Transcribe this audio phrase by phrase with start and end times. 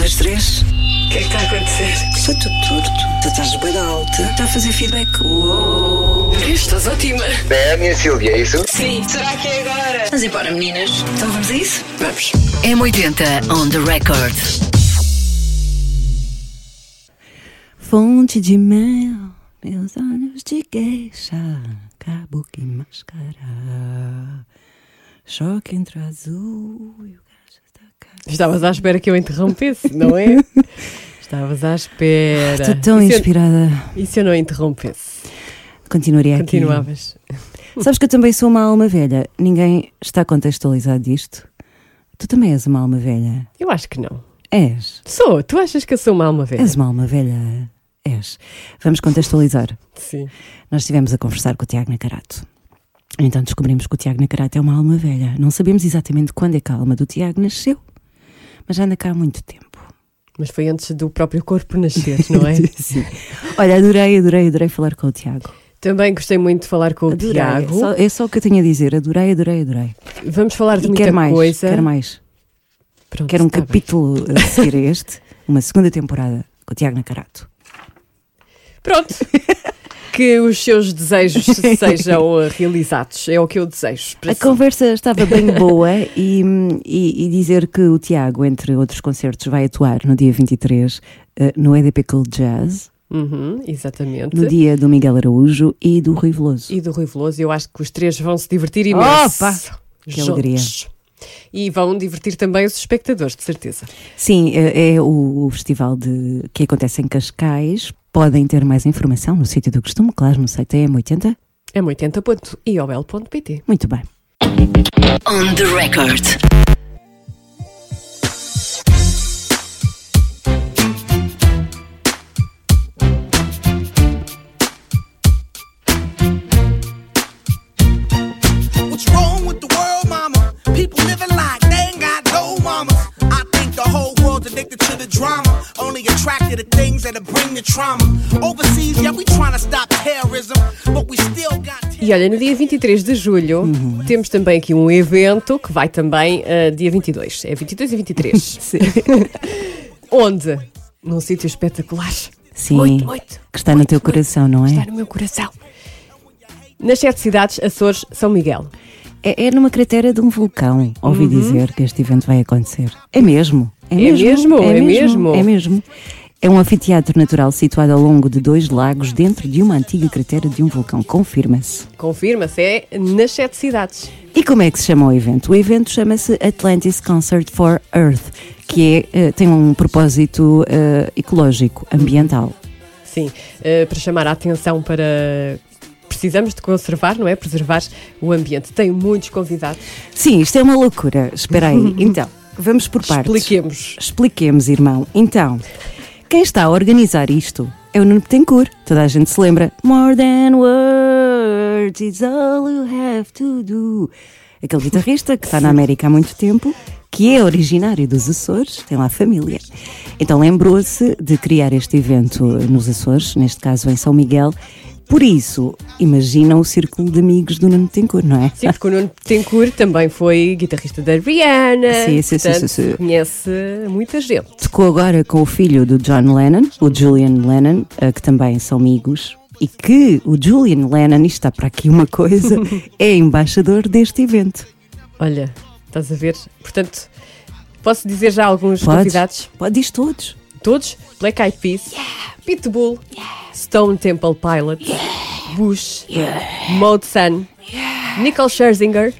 [0.00, 0.62] dois, três.
[0.62, 1.92] O que é que está a acontecer?
[2.16, 2.90] Está tudo torto.
[3.22, 4.22] Tu estás bem alta.
[4.22, 5.20] Está a fazer feedback.
[5.22, 6.34] Uou.
[6.48, 7.22] Estás ótima.
[7.50, 8.64] É a minha Silvia, é isso?
[8.66, 9.06] Sim.
[9.06, 10.04] Será que é agora?
[10.06, 10.90] Vamos embora, meninas.
[11.16, 11.84] Então vamos a isso?
[11.98, 12.32] Vamos.
[12.64, 14.34] M80 on the record.
[17.78, 19.32] Fonte de mel,
[19.62, 21.60] meus olhos de queixa,
[21.98, 24.46] cabo que mascara,
[25.26, 27.29] choque entre azul e o.
[28.26, 30.36] Estavas à espera que eu interrompesse, não é?
[31.20, 32.62] Estavas à espera.
[32.62, 33.70] Estou tão E se eu- inspirada.
[33.96, 35.20] E se eu não interrompesse?
[35.88, 36.58] Continuaria aqui.
[36.58, 37.16] Continuavas.
[37.80, 39.26] Sabes que eu também sou uma alma velha.
[39.38, 41.46] Ninguém está contextualizado disto.
[42.18, 43.46] Tu também és uma alma velha.
[43.58, 44.22] Eu acho que não.
[44.50, 45.00] És.
[45.06, 46.60] Sou, tu achas que eu sou uma alma velha?
[46.60, 47.70] És uma alma velha.
[48.04, 48.38] És.
[48.82, 49.76] Vamos contextualizar.
[49.94, 50.28] Sim.
[50.70, 52.44] Nós estivemos a conversar com o Tiago Nacarato.
[53.18, 55.34] Então descobrimos que o Tiago Nacarato é uma alma velha.
[55.38, 57.78] Não sabemos exatamente quando é que a alma do Tiago nasceu,
[58.70, 59.66] mas já anda cá há muito tempo.
[60.38, 62.54] Mas foi antes do próprio corpo nascer, não é?
[62.54, 63.04] Sim.
[63.58, 65.52] Olha, adorei, adorei, adorei falar com o Tiago.
[65.80, 67.32] Também gostei muito de falar com o Adorei.
[67.32, 67.74] Tiago.
[67.74, 68.94] É só, é só o que eu tenho a dizer.
[68.94, 69.90] Adorei, adorei, adorei.
[70.24, 71.68] Vamos falar de E muita quero mais, coisa.
[71.68, 72.20] quero mais.
[73.10, 73.66] Pronto, Quero um está bem.
[73.66, 77.50] capítulo a seguir a este, uma segunda temporada com o Tiago Nacarato.
[78.84, 79.12] Pronto.
[80.12, 81.44] que os seus desejos
[81.78, 83.28] sejam eh, realizados.
[83.28, 84.16] É o que eu desejo.
[84.26, 84.40] A si.
[84.40, 86.42] conversa estava bem boa e,
[86.84, 91.00] e- e dizer que o Tiago, entre outros concertos, vai atuar no dia 23
[91.36, 94.36] eh, no EDP Cool Jazz, Uhum, exatamente.
[94.36, 96.72] no dia do Miguel Araújo e do Rui Veloso.
[96.72, 99.42] E do Rui Veloso, eu acho que os três vão se divertir imenso.
[99.44, 99.58] Opa!
[100.04, 100.28] Que Juntos.
[100.28, 100.60] alegria.
[101.52, 103.84] E vão divertir também os espectadores, de certeza.
[104.16, 107.92] Sim, é, é o, o festival de, que acontece em Cascais.
[108.12, 111.36] Podem ter mais informação no sítio do costume, claro, no site é M80.
[111.72, 113.62] É 80.iol.pt.
[113.68, 114.02] Muito bem.
[115.26, 116.69] On the record.
[136.56, 138.02] To things that'll bring the trauma.
[138.42, 140.54] Overseas, yeah, we trying to stop terrorism,
[140.92, 141.80] but we still got.
[142.00, 144.02] E olha, no dia 23 de julho Uhum.
[144.06, 147.44] temos também aqui um evento que vai também uh, dia 22.
[147.44, 148.42] É 22 e 23.
[148.60, 148.78] Sim.
[150.10, 150.58] Onde?
[151.02, 152.12] Num sítio espetacular.
[152.54, 152.76] Sim.
[152.76, 153.40] Muito, muito.
[153.52, 154.70] Que está no muito, teu coração, não é?
[154.70, 155.48] Está no meu coração.
[156.78, 158.66] Nas sete cidades, Açores, São Miguel.
[159.22, 160.92] É, é numa cratera de um vulcão.
[161.02, 162.90] Ouvi dizer que este evento vai acontecer.
[163.12, 163.70] É mesmo.
[163.90, 164.00] É Uhum.
[164.00, 165.34] É mesmo, é mesmo.
[165.34, 165.82] É mesmo.
[166.42, 170.48] É um anfiteatro natural situado ao longo de dois lagos dentro de uma antiga cratera
[170.48, 171.02] de um vulcão.
[171.02, 171.86] Confirma-se.
[171.98, 174.10] Confirma-se, é nas sete cidades.
[174.34, 175.52] E como é que se chama o evento?
[175.52, 178.32] O evento chama-se Atlantis Concert for Earth,
[178.66, 182.54] que é, eh, tem um propósito eh, ecológico, ambiental.
[183.04, 183.30] Sim,
[183.62, 185.58] eh, para chamar a atenção para.
[186.08, 187.36] Precisamos de conservar, não é?
[187.36, 187.82] Preservar
[188.18, 188.72] o ambiente.
[188.72, 189.82] Tem muitos convidados.
[190.14, 191.30] Sim, isto é uma loucura.
[191.34, 191.94] Espera aí.
[192.00, 192.26] Então,
[192.58, 193.26] vamos por partes.
[193.26, 193.96] Expliquemos.
[194.00, 195.06] Expliquemos, irmão.
[195.14, 195.60] Então,
[196.30, 198.70] quem está a organizar isto é o Nuno Betancourt.
[198.86, 199.72] Toda a gente se lembra.
[199.82, 204.08] More than words, it's all you have to do.
[204.62, 206.72] Aquele guitarrista que está na América há muito tempo,
[207.10, 209.58] que é originário dos Açores, tem lá família.
[210.20, 214.54] Então lembrou-se de criar este evento nos Açores, neste caso em São Miguel.
[215.10, 218.52] Por isso, imagina o círculo de amigos do Nuno Betancourt, não é?
[218.54, 221.92] Sim, porque o Nuno Tencourt também foi guitarrista da Rihanna.
[222.06, 222.96] Sim, sim, sim, portanto, sim, sim.
[222.96, 223.50] Conhece
[223.88, 224.46] muita gente.
[224.56, 228.78] Tocou agora com o filho do John Lennon, o Julian Lennon, eh, que também são
[228.78, 232.54] amigos, e que o Julian Lennon, isto está para aqui uma coisa,
[232.96, 234.64] é embaixador deste evento.
[235.18, 235.52] Olha,
[235.88, 236.36] estás a ver?
[236.62, 237.10] Portanto,
[237.82, 238.98] posso dizer já alguns Podes?
[238.98, 239.50] convidados?
[239.58, 240.36] Pode, diz todos.
[240.62, 240.96] Todos?
[241.18, 241.94] Black Eyed Peas,
[242.44, 242.98] Pitbull,
[243.54, 244.88] Stone Temple Pilots,
[245.56, 246.06] Bush,
[246.70, 247.46] Mode Sun,
[248.18, 249.14] Nicole Scherzinger,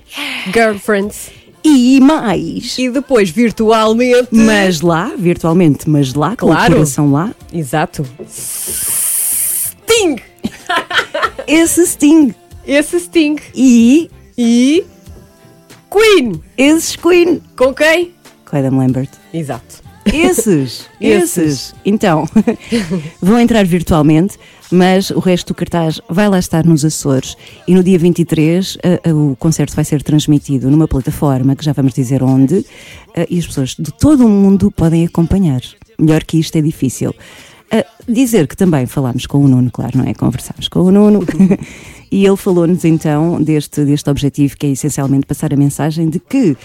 [0.53, 1.31] Girlfriends
[1.65, 2.79] E mais.
[2.79, 4.29] e depois virtualmente.
[4.33, 6.73] Mas lá, virtualmente, mas lá, com Claro.
[6.73, 8.05] o coração lá, Exato.
[8.29, 10.17] Sting!
[11.47, 12.35] esse Sting.
[12.67, 13.37] Esse Sting.
[13.55, 14.85] E E.
[15.91, 16.41] Queen!
[16.57, 17.43] esses Queen.
[17.57, 18.15] Com quem?
[18.49, 19.11] Com Adam Lambert.
[19.35, 19.83] Exato.
[20.15, 21.75] Esses, Esses.
[21.85, 22.29] Então,
[23.21, 24.39] vão entrar virtualmente,
[24.71, 27.37] mas o resto do cartaz vai lá estar nos Açores.
[27.67, 31.73] E no dia 23, eh, eh, o concerto vai ser transmitido numa plataforma, que já
[31.73, 32.65] vamos dizer onde,
[33.15, 35.61] eh, e as pessoas de todo o mundo podem acompanhar.
[35.99, 37.15] Melhor que isto é difícil.
[37.71, 40.13] Eh, dizer que também falámos com o Nuno, claro, não é?
[40.13, 41.21] Conversámos com o Nuno.
[42.11, 46.57] e ele falou-nos então deste, deste objetivo, que é essencialmente passar a mensagem de que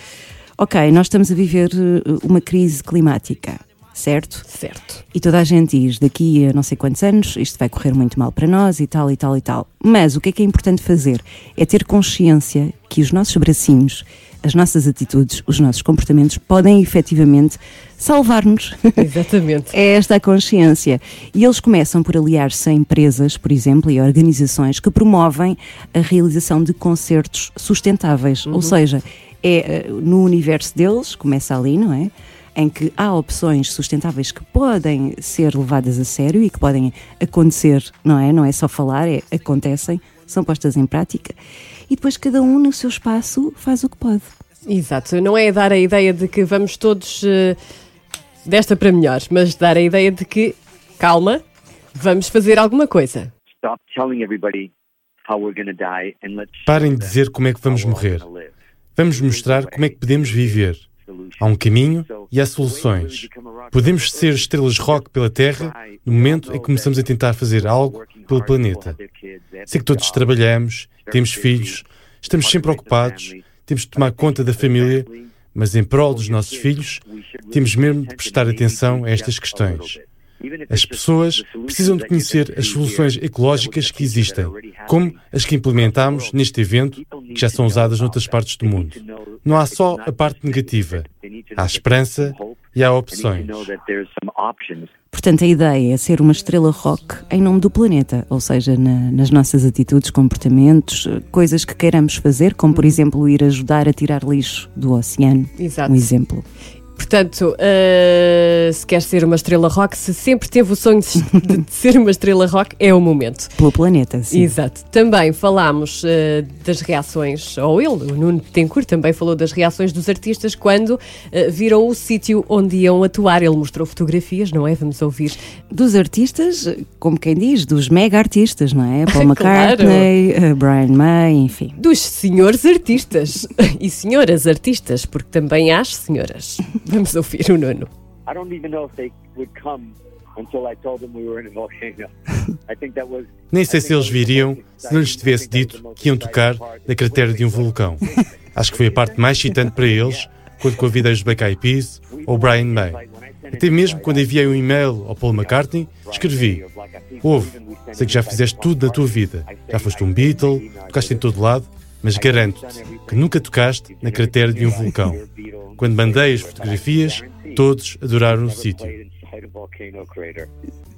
[0.57, 3.59] ok, nós estamos a viver eh, uma crise climática.
[3.93, 4.43] certo?
[4.45, 5.05] Certo.
[5.13, 8.19] E toda a gente diz, daqui a não sei quantos anos, isto vai correr muito
[8.19, 9.67] mal para nós e tal e tal e tal.
[9.81, 11.23] Mas o que é que é importante fazer?
[11.55, 14.03] É ter consciência que os nossos bracinhos,
[14.45, 17.57] as nossas atitudes, os nossos comportamentos podem efetivamente
[17.97, 18.75] salvar-nos.
[18.95, 19.65] Exatamente.
[19.75, 21.01] É esta a consciência.
[21.33, 25.57] E eles começam por aliar-se a empresas, por exemplo, e organizações que promovem
[25.93, 28.45] a realização de concertos sustentáveis.
[28.45, 29.01] Ou seja,
[29.41, 32.11] é eh, no universo deles, começa ali, não é?
[32.55, 37.83] Em que há opções sustentáveis que podem ser levadas a sério e que podem acontecer,
[38.03, 38.31] não é?
[38.31, 41.33] Não é só falar, é acontecem, são postas em prática.
[41.89, 44.23] E depois cada um no seu espaço faz o que pode.
[44.67, 45.21] Exato.
[45.21, 47.55] Não é dar a ideia de que vamos todos eh,
[48.45, 50.55] desta para melhor, mas dar a ideia de que,
[50.99, 51.41] calma,
[51.93, 53.31] vamos fazer alguma coisa.
[53.57, 54.71] Stop telling everybody
[55.27, 58.21] how we're going to die and let's Parem de dizer como é que vamos morrer.
[58.95, 60.77] Vamos mostrar como é que podemos viver.
[61.39, 63.27] Há um caminho e há soluções.
[63.71, 65.73] Podemos ser estrelas rock pela Terra
[66.05, 68.95] no momento em que começamos a tentar fazer algo pelo planeta.
[69.65, 71.83] Sei que todos trabalhamos, temos filhos,
[72.21, 73.33] estamos sempre ocupados,
[73.65, 75.05] temos de tomar conta da família,
[75.53, 76.99] mas em prol dos nossos filhos,
[77.51, 79.99] temos mesmo de prestar atenção a estas questões.
[80.69, 84.45] As pessoas precisam de conhecer as soluções ecológicas que existem,
[84.87, 87.03] como as que implementamos neste evento,
[87.33, 88.95] que já são usadas noutras partes do mundo.
[89.43, 91.03] Não há só a parte negativa,
[91.55, 92.33] há esperança
[92.75, 93.47] e há opções.
[95.11, 99.11] Portanto, a ideia é ser uma estrela rock em nome do planeta, ou seja, na-
[99.11, 104.23] nas nossas atitudes, comportamentos, coisas que queiramos fazer, como por exemplo ir ajudar a tirar
[104.23, 105.49] lixo do oceano.
[105.57, 105.91] Exato.
[105.91, 106.43] Um exemplo.
[106.95, 111.71] Portanto, eh, se quer ser uma estrela rock, se sempre teve o sonho de, de
[111.71, 113.49] ser uma estrela rock, é o momento.
[113.57, 114.41] Pelo planeta, sim.
[114.41, 114.83] Exato.
[114.91, 120.09] Também falámos eh, das reações, ou ele, o Nuno Tencourt, também falou das reações dos
[120.09, 120.99] artistas quando
[121.31, 123.43] eh, viram o sítio onde iam atuar.
[123.43, 124.73] Ele mostrou fotografias, não é?
[124.73, 125.33] Vamos ouvir.
[125.71, 126.67] Dos artistas,
[126.99, 129.05] como quem diz, dos mega artistas, não é?
[129.05, 129.83] Paul Claro.
[129.83, 131.73] McCartney, eh, Brian May, enfim.
[131.77, 133.47] Dos senhores artistas
[133.79, 136.57] e senhoras artistas, porque também há as senhoras.
[136.87, 137.87] Vamos ouvir o Nuno.
[138.27, 139.93] I don't even know if they would come
[140.37, 142.09] until I told them we were in a volcano.
[142.69, 146.09] I think that was Nem sei se eles viriam se não lhes tivesse dito que
[146.09, 146.55] iam tocar
[146.87, 147.97] na cratera de um vulcão.
[148.55, 150.27] Acho que foi a parte mais excitante para eles
[150.61, 152.93] quando convidei os Black Eyed Peas ou Brian May.
[153.43, 156.65] Até mesmo quando enviei um e-mail ao Paul McCartney, escrevi:
[157.21, 157.61] Ouve,
[157.93, 159.45] sei que já fizeste tudo na tua vida.
[159.69, 161.65] Já foste um Beatle, tocaste em todo lado,
[162.01, 165.15] mas garanto-te que nunca tocaste na cratera de um vulcão.
[165.77, 167.23] Quando mandei as fotografias,
[167.55, 168.87] todos adoraram o sítio.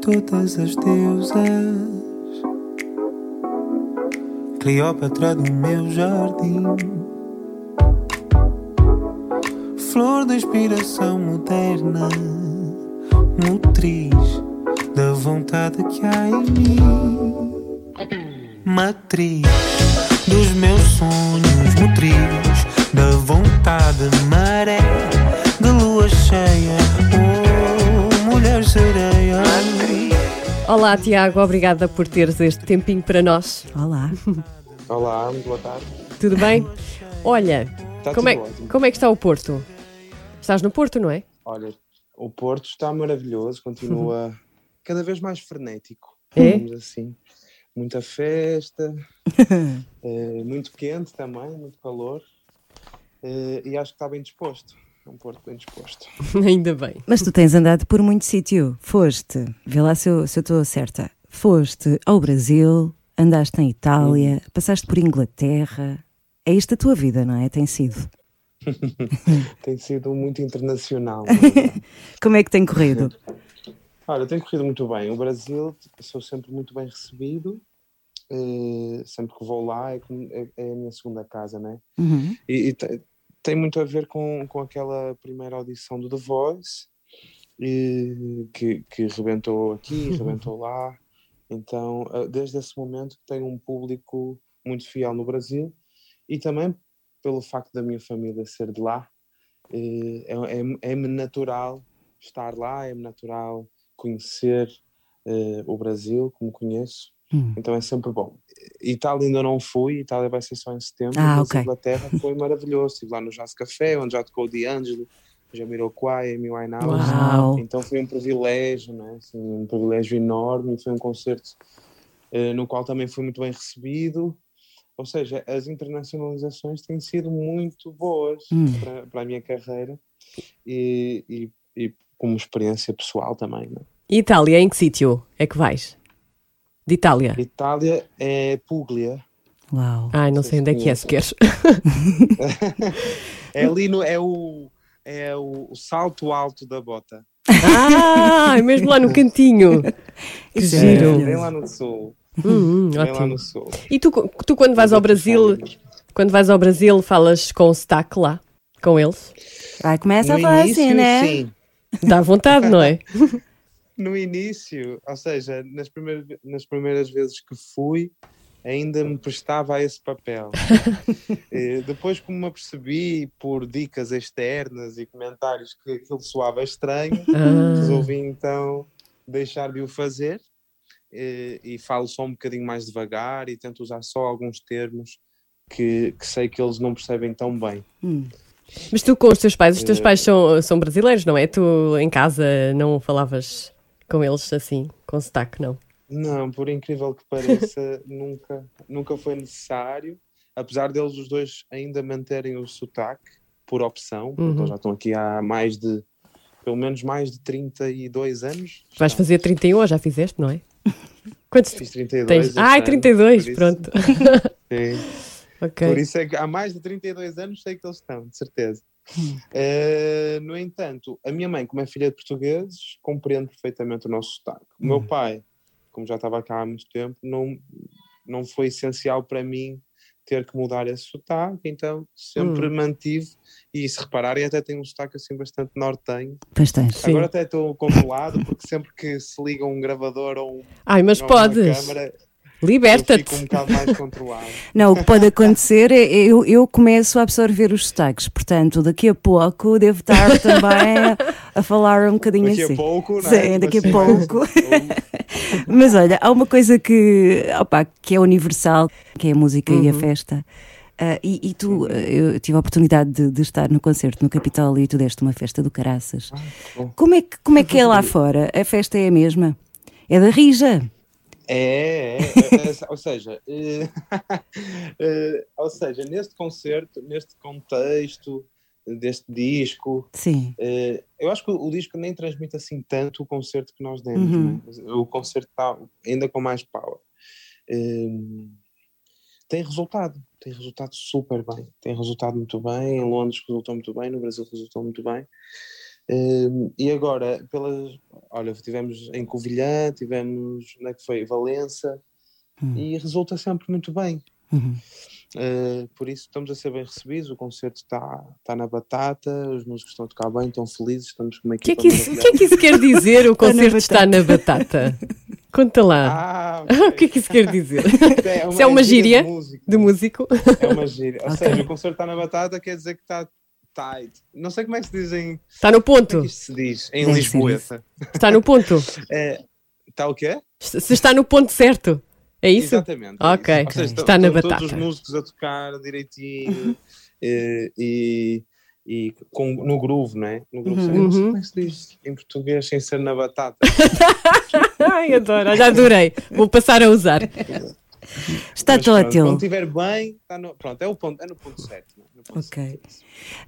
[0.00, 2.00] Todas as deusas,
[4.60, 6.62] Cleópatra do meu jardim.
[9.90, 12.08] Flor da inspiração moderna,
[13.42, 14.42] nutriz
[14.94, 16.76] da vontade que há em mim.
[18.64, 19.42] Matriz
[20.28, 24.78] dos meus sonhos, motriz da vontade, maré
[25.60, 26.76] de lua cheia,
[30.68, 33.64] Olá, Tiago, obrigada por teres este tempinho para nós.
[33.74, 34.10] Olá.
[34.86, 35.86] Olá, muito boa tarde.
[36.20, 36.66] Tudo bem?
[37.24, 37.62] Olha,
[37.98, 38.36] Está como é,
[38.70, 39.64] como é que está o Porto?
[40.42, 41.22] Estás no Porto, não é?
[41.44, 41.72] Olha,
[42.16, 44.38] o Porto está maravilhoso, continua
[44.84, 46.52] cada vez mais frenético, É?
[46.52, 47.16] digamos assim.
[47.74, 48.94] Muita festa,
[50.02, 52.20] eh, muito quente também, muito calor.
[53.22, 54.74] eh, e acho que está bem disposto.
[55.10, 56.06] É um Porto bem disposto.
[56.46, 57.02] Ainda bem.
[57.04, 58.78] Mas tu tens andado por muito sítio.
[58.80, 61.10] Foste, vê lá se eu estou certa.
[61.28, 66.04] Foste ao Brasil, andaste em Itália, passaste por Inglaterra.
[66.46, 67.48] É isto a tua vida, não é?
[67.48, 68.08] Tem sido.
[69.62, 71.24] Tem sido muito internacional.
[71.26, 71.82] na verdade.
[72.22, 73.10] Como é que tem corrido?
[74.06, 75.10] Olha, tem corrido muito bem.
[75.10, 77.60] O Brasil, sou sempre muito bem recebido.
[78.30, 80.00] eh, sempre que vou lá, é,
[80.30, 81.78] é- é a minha segunda casa, né?
[81.98, 82.36] Uhum.
[82.48, 83.00] E, e
[83.42, 86.86] tem muito a ver com, com aquela primeira audição do The Voice,
[87.58, 90.98] e que, que rebentou aqui, rebentou lá.
[91.50, 95.74] Então, eh, desde esse momento, tenho um público muito fiel no Brasil
[96.28, 96.74] e também
[97.22, 99.08] pelo facto da minha família ser de lá,
[99.72, 101.84] eh, é- é- é-me natural
[102.20, 104.68] estar lá, é-me natural conhecer
[105.26, 107.12] eh, o Brasil como conheço.
[107.32, 107.54] Hum.
[107.56, 108.36] Então é sempre bom.
[108.82, 111.60] Itália ainda não fui, Itália vai ser só em setembro, Ah, mas ok.
[111.60, 112.94] Inglaterra foi maravilhoso.
[112.94, 115.06] Estive lá no Jazz Café, onde já tocou o D'Angelo,
[115.52, 117.12] Jamiroquai, Amy Winehouse.
[117.12, 117.58] Uau.
[117.58, 119.16] Então foi um privilégio, né?
[119.18, 120.80] Assim, um privilégio enorme.
[120.82, 121.50] Foi um concerto
[122.32, 124.36] eh, no qual também fui muito bem recebido.
[124.96, 128.66] Ou seja, as internacionalizações têm sido muito boas Hum.
[129.10, 129.98] para, a minha carreira
[130.66, 133.68] e, e, e como experiência pessoal também.
[133.68, 133.80] Né?
[134.10, 135.96] Itália, em que sítio é que vais?
[136.86, 137.34] De Itália?
[137.38, 139.18] Itália é Puglia.
[139.72, 140.10] Uau.
[140.12, 141.34] Ai, não sei sei se onde é que é, se queres.
[143.54, 144.68] É ali no é o
[145.04, 147.24] é o, o salto alto da bota.
[147.48, 149.82] Ah, é mesmo lá no cantinho.
[150.52, 151.12] Que Isso é giro.
[151.12, 151.24] maravilhoso.
[151.26, 152.14] Bem lá no sul.
[152.44, 153.26] Hum, Bem lá ótimo.
[153.28, 153.70] no sul.
[153.90, 154.10] E tu,
[154.46, 155.56] tu quando vais ao Brasil,
[156.14, 158.38] quando vais ao Brasil, falas com o sotaque lá,
[158.82, 159.32] com eles?
[159.82, 161.26] Vai, começa No a falar início, assim, né?
[161.26, 161.52] sim.
[162.06, 162.98] Dá vontade, não é?
[164.00, 168.10] No início, ou seja, nas primeiras, nas primeiras vezes que fui,
[168.64, 170.50] ainda me prestava a esse papel.
[171.52, 177.74] Eh, depois, como me apercebi por dicas externas e comentários que aquilo soava estranho, Ah,
[177.76, 178.86] resolvi então
[179.26, 180.40] deixar de o fazer
[181.12, 185.18] eh, e falo só um bocadinho mais devagar e tento usar só alguns termos
[185.68, 187.84] que, que sei que eles não percebem tão bem.
[188.02, 188.28] Hum.
[188.92, 191.46] mas tu com os teus pais, os teus Eh, pais são, são brasileiros, não é?
[191.46, 191.60] Tu
[191.98, 193.72] em casa não falavas
[194.10, 195.78] com eles assim, com sotaque, não?
[196.08, 200.18] Não, por incrível que pareça, nunca, nunca foi necessário,
[200.56, 203.30] apesar deles os dois ainda manterem o sotaque
[203.64, 204.66] por opção, Uhum.
[204.66, 206.02] já estão aqui há mais de,
[206.64, 208.84] pelo menos mais de 32 anos.
[208.98, 210.60] Vais fazer 31 ou já fizeste, não é?
[211.48, 212.26] Quantos Fiz 32.
[212.54, 212.56] tens?
[212.56, 213.90] ano, 32, por isso- pronto.
[214.72, 214.98] Sim.
[215.60, 215.88] ok.
[215.88, 218.82] Por isso é que há mais de 32 anos sei que eles estão, de certeza.
[219.52, 224.36] Eh, no entanto, a minha mãe, como é filha de portugueses, compreende perfeitamente o nosso
[224.36, 224.66] sotaque.
[224.80, 225.44] O meu pai,
[225.90, 227.58] como já estava cá há muito tempo, não,
[228.26, 229.80] não foi essencial para mim
[230.24, 233.26] ter que mudar esse sotaque, então sempre mantive.
[233.74, 236.38] E se repararem, até tenho um sotaque assim bastante nortenho.
[236.54, 237.04] Pois tens.
[237.04, 241.20] Agora até estou controlado, porque sempre que se liga um gravador ou um, Ai, mas
[241.20, 241.88] ou uma podes.
[242.62, 243.24] Liberta-te.
[243.24, 244.44] fico um bocado mais controlado.
[244.74, 249.08] Não, o que pode acontecer é eu, eu começo a absorver os sotaques, portanto, daqui
[249.08, 251.16] a pouco devo estar também a,
[251.54, 252.74] a falar um bocadinho Daqui assim.
[252.74, 253.42] a pouco, não Sim, é?
[253.42, 254.48] Tipo daqui a pouco.
[255.66, 258.88] Mas olha, há uma coisa que, opa, que é universal,
[259.18, 260.44] que é a música e a festa.
[260.98, 264.28] Ah, e, e tu, ah, eu tive a oportunidade de, de estar no concerto no
[264.28, 266.30] Capitólio e tu deste uma festa do Caraças.
[266.76, 266.92] bom.
[266.94, 268.50] Como é, que, como é que é lá fora?
[268.54, 269.56] A festa é a mesma?
[270.10, 270.82] É da Rija?
[271.52, 273.88] É, é, é, é, ou seja, eh,
[275.00, 278.46] eh, ou seja, neste concerto, neste contexto
[278.86, 280.54] deste disco, Sim.
[280.58, 284.00] eh, eu acho que o, o disco nem transmite assim tanto o concerto que nós
[284.00, 284.52] demos, Uhum.
[284.64, 284.92] né?
[284.92, 285.76] o concerto está
[286.06, 286.98] ainda com mais power.
[289.48, 294.08] Tem resultado, tem resultado super bem, tem resultado muito bem, em Londres resultou muito bem,
[294.08, 295.26] no Brasil resultou muito bem.
[296.78, 297.98] E agora, pelas,
[298.30, 301.24] olha, tivemos em Covilhã, tivemos, onde é que foi?
[301.24, 302.00] Valença,
[302.62, 302.76] Hum.
[302.76, 304.22] e resulta sempre muito bem.
[304.52, 304.74] Uhum.
[305.36, 309.64] Uh, por isso estamos a ser bem recebidos, o concerto está tá na batata, os
[309.64, 312.26] músicos estão a tocar bem, estão felizes, estamos com uma O que, é que que
[312.26, 313.26] é que isso quer dizer?
[313.26, 314.98] O na concerto está na batata.
[315.52, 316.58] Conta lá.
[316.60, 317.82] Ah, o que é que isso quer dizer?
[318.26, 319.64] É Isso é uma gíria de música.
[319.66, 320.28] de músico?
[320.60, 321.20] É uma gíria.
[321.22, 321.38] Ou Ok.
[321.48, 323.26] seja, o concerto está na batata quer dizer que está
[323.74, 324.12] tight.
[324.34, 325.40] Não sei como é que se diz em.
[325.48, 326.20] Está no Como é ponto.
[326.20, 326.90] que isto se diz?
[326.92, 327.84] Em Lisboeta.
[328.14, 328.76] Está no ponto.
[329.10, 329.42] É,
[329.88, 330.40] está o quê?
[330.60, 332.02] Se está no ponto certo.
[332.42, 332.74] É isso?
[332.74, 333.16] Exatamente.
[333.20, 333.54] é Ok.
[333.68, 333.72] isso.
[333.78, 334.54] Seja, Está na batata.
[334.56, 336.74] Todos os músicos a tocar direitinho
[337.22, 338.42] eh, e,
[338.86, 340.42] e com, no groove, não é?
[340.52, 340.80] No groove.
[340.82, 341.02] Uhum.
[341.04, 341.26] Não sei Uhum.
[341.26, 343.58] como é que se diz em português sem ser na batata.
[344.80, 345.54] Ai, adoro.
[345.56, 346.12] Já adorei.
[346.30, 347.20] Vou passar a usar.
[348.54, 349.24] Está Mas pronto, tótil.
[349.24, 351.94] Quando estiver bem, está no, pronto, é, o ponto, é no ponto certo.
[351.98, 352.02] é?
[352.16, 352.64] No ponto Ok.
[352.64, 352.88] certo.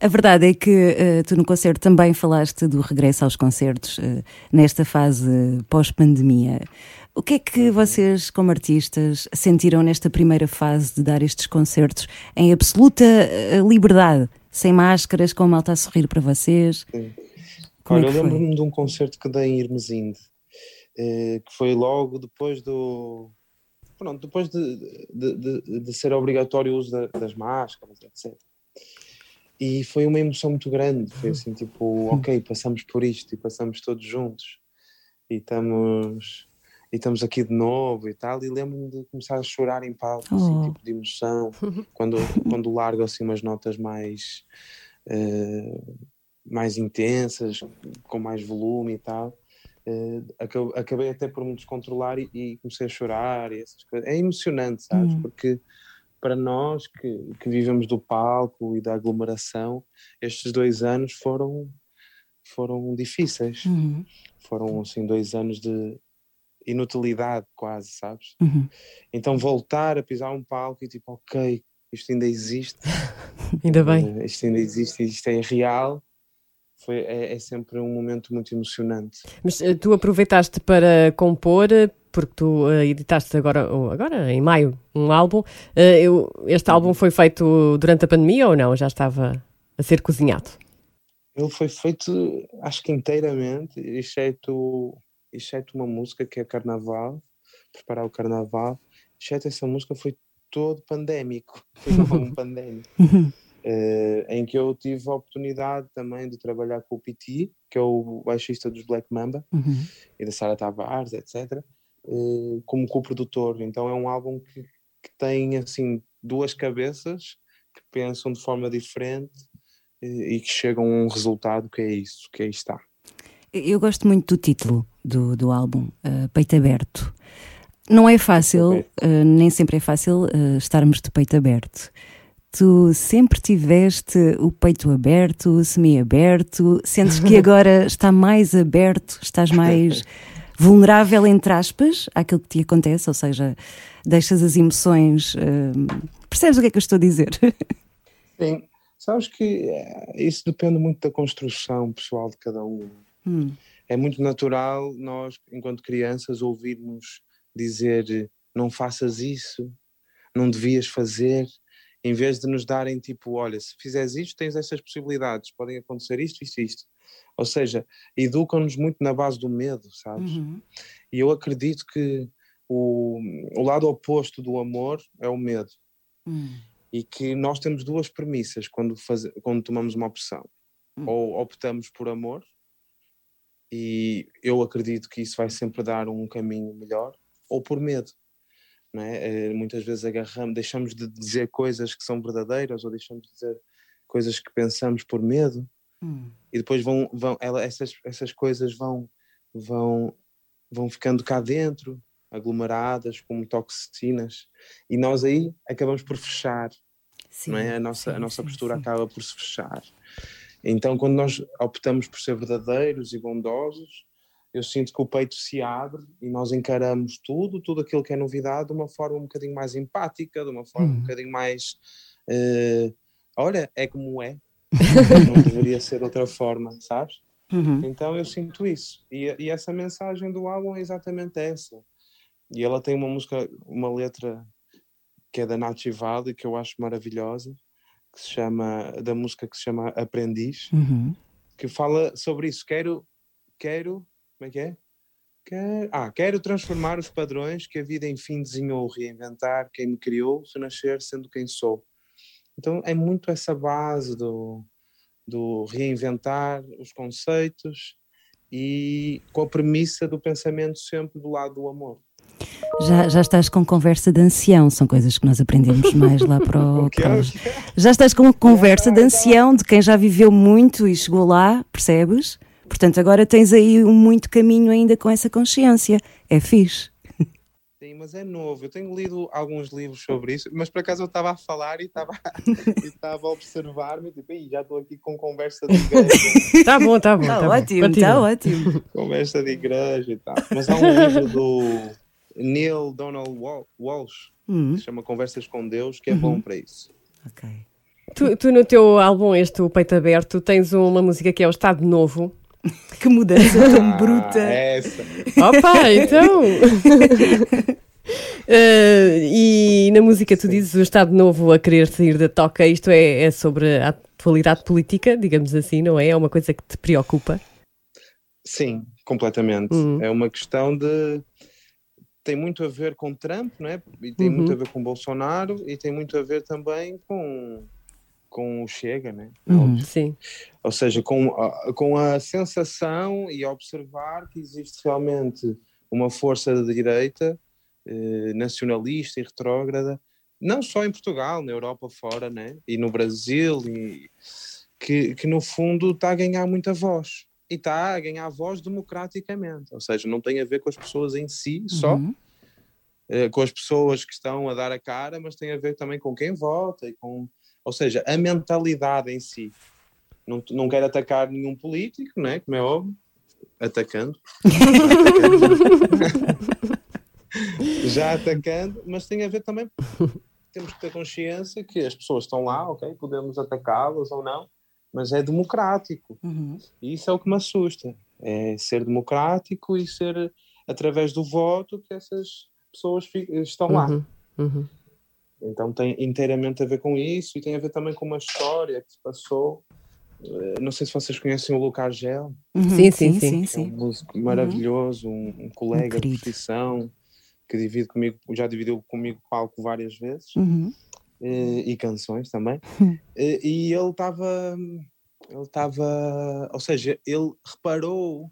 [0.00, 4.23] A verdade é que eh, tu no concerto também falaste do regresso aos concertos eh,
[4.52, 6.61] nesta fase pós-pandemia.
[7.14, 12.07] O que é que vocês, como artistas, sentiram nesta primeira fase de dar estes concertos
[12.37, 16.85] em absoluta eh, liberdade, sem máscaras, com a malta a sorrir para vocês?
[17.85, 20.19] Como Olha, é eu lembro-me de um concerto que dei em Irmesinde,
[20.97, 23.31] que foi logo depois do.
[24.02, 28.37] Pronto, depois de, de, de, de ser obrigatório o uso da- das máscaras, etc.
[29.61, 31.12] E foi uma emoção muito grande.
[31.14, 34.59] Foi assim, tipo, ok, passamos por isto e passamos todos juntos
[35.30, 36.49] e estamos,
[36.92, 38.42] e estamos aqui de novo e tal.
[38.42, 40.35] E lembro-me de começar a chorar em palco, Oh.
[40.37, 41.52] assim, tipo de emoção,
[41.94, 42.16] quando,
[42.50, 44.44] quando largo assim umas notas mais.
[45.09, 45.80] eh,
[46.44, 47.61] mais intensas,
[48.02, 49.38] com mais volume e tal.
[50.39, 54.09] Acab- acabei até por me descontrolar e, e comecei a chorar e essas coisas.
[54.09, 55.12] É emocionante, sabes?
[55.15, 55.23] Hum.
[55.23, 55.61] Porque
[56.21, 59.85] para nós que, que vivemos do palco e da aglomeração,
[60.21, 61.69] estes dois anos foram,
[62.55, 63.65] foram difíceis.
[63.65, 64.05] Uhum,
[64.49, 65.99] Foram assim dois anos de
[66.67, 68.37] inutilidade quase, sabes?
[68.41, 68.69] uhum.
[69.12, 72.79] Então voltar a pisar um palco e tipo, ok, isto ainda existe,
[73.65, 74.21] Ainda bem.
[74.21, 76.02] eh, isto ainda existe, isto é real.
[76.84, 79.21] Foi, é, é sempre um momento muito emocionante.
[79.42, 84.78] Mas eh, tu aproveitaste para compor, eh, porque tu eh, editaste agora, agora, em maio,
[84.95, 85.42] um álbum.
[85.76, 88.75] Eu- este álbum foi feito durante a pandemia ou não?
[88.76, 89.42] Já estava
[89.78, 90.50] a ser cozinhado?
[91.34, 94.95] Ele foi feito, acho que inteiramente, exceto,
[95.32, 97.23] exceto uma música que é Carnaval,
[97.73, 98.78] preparar o Carnaval,
[99.21, 100.14] exceto essa música foi
[100.50, 102.88] todo pandémico, foi um álbum pandémico,
[103.65, 107.81] eh, em que eu tive a oportunidade também de trabalhar com o PT, que é
[107.81, 109.85] o baixista dos Black Mamba, Uhum.
[110.19, 111.63] e da Sara Tavares, etc.,
[112.07, 113.61] eh, como co-produtor.
[113.61, 117.37] Então é um álbum que, que tem assim duas cabeças
[117.75, 119.33] que pensam de forma diferente
[120.03, 122.79] eh, e que chegam a um resultado que é isso, que aí está.
[123.53, 127.15] Eu gosto muito do título do, do álbum, eh, Peito Aberto.
[127.91, 128.85] Não é fácil,
[129.27, 131.91] nem sempre é fácil estarmos de peito aberto.
[132.54, 140.02] Tu sempre tiveste o peito aberto, semi-aberto, sentes que agora está mais aberto, estás mais
[140.58, 143.56] vulnerável, entre aspas, àquilo que te acontece, ou seja,
[144.04, 145.34] deixas as emoções.
[145.36, 145.73] eh,
[146.28, 147.30] percebes o que é que eu estou a dizer?
[148.38, 148.62] Sim,
[148.99, 152.88] sabes que eh, isso depende muito da construção pessoal de cada um.
[153.26, 153.50] Hum,
[153.88, 157.23] É muito natural nós, enquanto crianças, ouvirmos
[157.56, 159.73] dizer não faças isso,
[160.36, 161.47] não devias fazer,
[162.04, 166.19] em vez de nos darem tipo, olha, se fizeres isto, tens estas possibilidades, podem acontecer
[166.21, 166.84] isto, isto, isto.
[167.36, 167.86] Ou seja,
[168.17, 170.32] educam-nos muito na base do medo, sabes?
[170.32, 170.60] uhum,
[171.12, 172.28] E eu acredito que
[172.69, 173.21] o,
[173.56, 175.71] o lado oposto do amor é o medo.
[176.26, 176.58] hum,
[176.93, 180.49] E que nós temos duas premissas quando, faz, quando tomamos uma opção.
[180.99, 181.04] Hum.
[181.06, 182.45] Ou optamos por amor,
[183.73, 187.17] e eu acredito que isso vai sempre dar um caminho melhor,
[187.49, 188.12] ou por medo.
[188.95, 189.49] É?
[189.49, 193.59] Eh, Muitas vezes agarramos, deixamos de dizer coisas que são verdadeiras, ou deixamos de dizer
[194.07, 195.69] coisas que pensamos por medo,
[196.02, 196.31] hum.
[196.52, 199.09] e depois vão, vão ela, essas, essas coisas vão,
[199.55, 200.15] vão,
[200.71, 204.49] vão ficando cá dentro, aglomeradas como toxinas,
[204.89, 206.71] e nós aí acabamos por fechar,
[207.31, 207.76] Sim, não é?
[207.76, 208.81] A nossa, a sim, nossa sim, postura sim.
[208.81, 209.83] acaba por se fechar.
[210.63, 214.05] Então, quando nós optamos por ser verdadeiros e bondosos,
[214.54, 218.17] eu sinto que o peito se abre e nós encaramos tudo, tudo aquilo que é
[218.17, 221.00] novidade, de uma forma um bocadinho mais empática, de uma forma um Uhum.
[221.00, 221.76] bocadinho mais.
[222.28, 222.93] eh,
[223.36, 224.36] olha, é como é.
[225.26, 227.21] Não deveria ser de outra forma, sabes?
[227.52, 227.80] Uhum.
[227.84, 229.04] Então eu sinto isso.
[229.10, 231.82] E, e essa mensagem do álbum é exatamente essa.
[232.54, 234.47] E ela tem uma música, uma letra
[235.32, 237.54] que é da Nath Valley, que eu acho maravilhosa,
[238.12, 241.15] que se chama, da música que se chama Aprendiz, Uhum.
[241.56, 242.65] que fala sobre isso.
[242.67, 243.06] Quero,
[243.58, 244.06] quero,
[244.43, 244.76] como é que é?
[245.47, 250.43] Quer, ah, quero transformar os padrões que a vida enfim desenhou, reinventar quem me criou,
[250.52, 251.85] renascer sendo quem sou.
[252.59, 254.65] Então é muito essa base do,
[255.26, 257.97] do reinventar os conceitos
[258.50, 262.00] e com a premissa do pensamento sempre do lado do amor.
[262.81, 266.61] Já, já estás com conversa de ancião, são coisas que nós aprendemos mais lá para
[266.61, 266.91] o.
[266.95, 267.33] Para os...
[267.76, 272.41] Já estás com conversa de ancião, de quem já viveu muito e chegou lá, percebes?
[272.73, 275.99] Portanto, agora tens aí um muito caminho ainda com essa consciência.
[276.28, 276.91] É fixe.
[277.78, 278.65] Sim, mas é novo.
[278.65, 281.85] Eu tenho lido alguns livros sobre isso, mas por acaso eu estava a falar e
[281.85, 282.13] estava
[283.02, 286.15] a observar-me, tipo, já estou aqui com conversa de igreja.
[286.54, 287.25] Está bom, está bom.
[287.25, 288.80] Está tá ótimo, está ótimo.
[288.95, 290.37] Conversa de igreja e tal.
[290.50, 291.61] Mas há um livro do
[292.35, 293.39] Neil Donald
[293.78, 294.73] Walsh, uhum.
[294.73, 296.21] que se chama Conversas com Deus, que é uhum.
[296.21, 296.91] bom para isso.
[297.26, 297.50] Ok.
[298.15, 301.50] Tu, tu, no teu álbum, este, o Peito Aberto, tens uma música que é o
[301.50, 302.35] Estado Novo.
[303.01, 304.39] Que mudança tão ah, bruta!
[304.39, 305.03] Essa.
[305.37, 306.43] Opa, então!
[306.43, 307.77] uh,
[308.49, 313.23] e na música tu dizes o Estado Novo a querer sair da toca, isto é,
[313.23, 316.09] é sobre a atualidade política, digamos assim, não é?
[316.09, 317.41] É uma coisa que te preocupa?
[318.47, 319.75] Sim, completamente.
[319.75, 320.03] Uhum.
[320.03, 321.21] É uma questão de.
[322.25, 323.83] Tem muito a ver com Trump, não é?
[324.01, 324.37] E tem uhum.
[324.37, 327.67] muito a ver com Bolsonaro e tem muito a ver também com
[328.32, 329.30] com o Chega, né?
[329.47, 329.78] Uhum.
[329.78, 330.16] Sim.
[330.64, 335.56] Ou seja, com a, com a sensação e observar que existe realmente
[335.90, 337.38] uma força de direita
[337.86, 340.00] eh, nacionalista e retrógrada,
[340.40, 342.56] não só em Portugal, na Europa fora, né?
[342.66, 344.10] E no Brasil, e,
[344.80, 347.26] que, que no fundo está a ganhar muita voz.
[347.50, 351.14] E está a ganhar voz democraticamente, ou seja, não tem a ver com as pessoas
[351.14, 352.14] em si só, uhum.
[353.10, 355.99] eh, com as pessoas que estão a dar a cara, mas tem a ver também
[355.99, 357.28] com quem vota e com
[357.65, 359.53] ou seja, a mentalidade em si.
[360.27, 362.41] Não, não quero atacar nenhum político, né?
[362.41, 362.95] como é óbvio,
[363.59, 364.19] atacando.
[367.87, 369.71] Já atacando, mas tem a ver também.
[370.53, 372.95] Temos que ter consciência que as pessoas estão lá, ok?
[372.95, 374.49] Podemos atacá-las ou não,
[374.93, 376.19] mas é democrático.
[376.23, 376.59] Uhum.
[376.81, 377.95] E isso é o que me assusta.
[378.21, 380.33] É ser democrático e ser
[380.69, 383.87] através do voto que essas pessoas estão lá.
[383.87, 384.05] Uhum.
[384.39, 384.69] Uhum.
[385.43, 388.81] Então tem inteiramente a ver com isso e tem a ver também com uma história
[388.81, 389.65] que se passou.
[390.23, 392.33] Eh, não sei se vocês conhecem o Luca Argel.
[392.55, 392.71] Uhum.
[392.71, 393.47] Sim, sim, sim.
[393.47, 396.91] sim, É um músico maravilhoso, um, um colega de profissão
[397.49, 400.73] que divide comigo, já dividiu comigo palco várias vezes uhum.
[401.21, 402.61] e, eh, e, canções também.
[402.81, 402.99] Uhum.
[403.17, 404.57] E, e ele estava,
[405.28, 408.31] ele estava, ou seja, ele reparou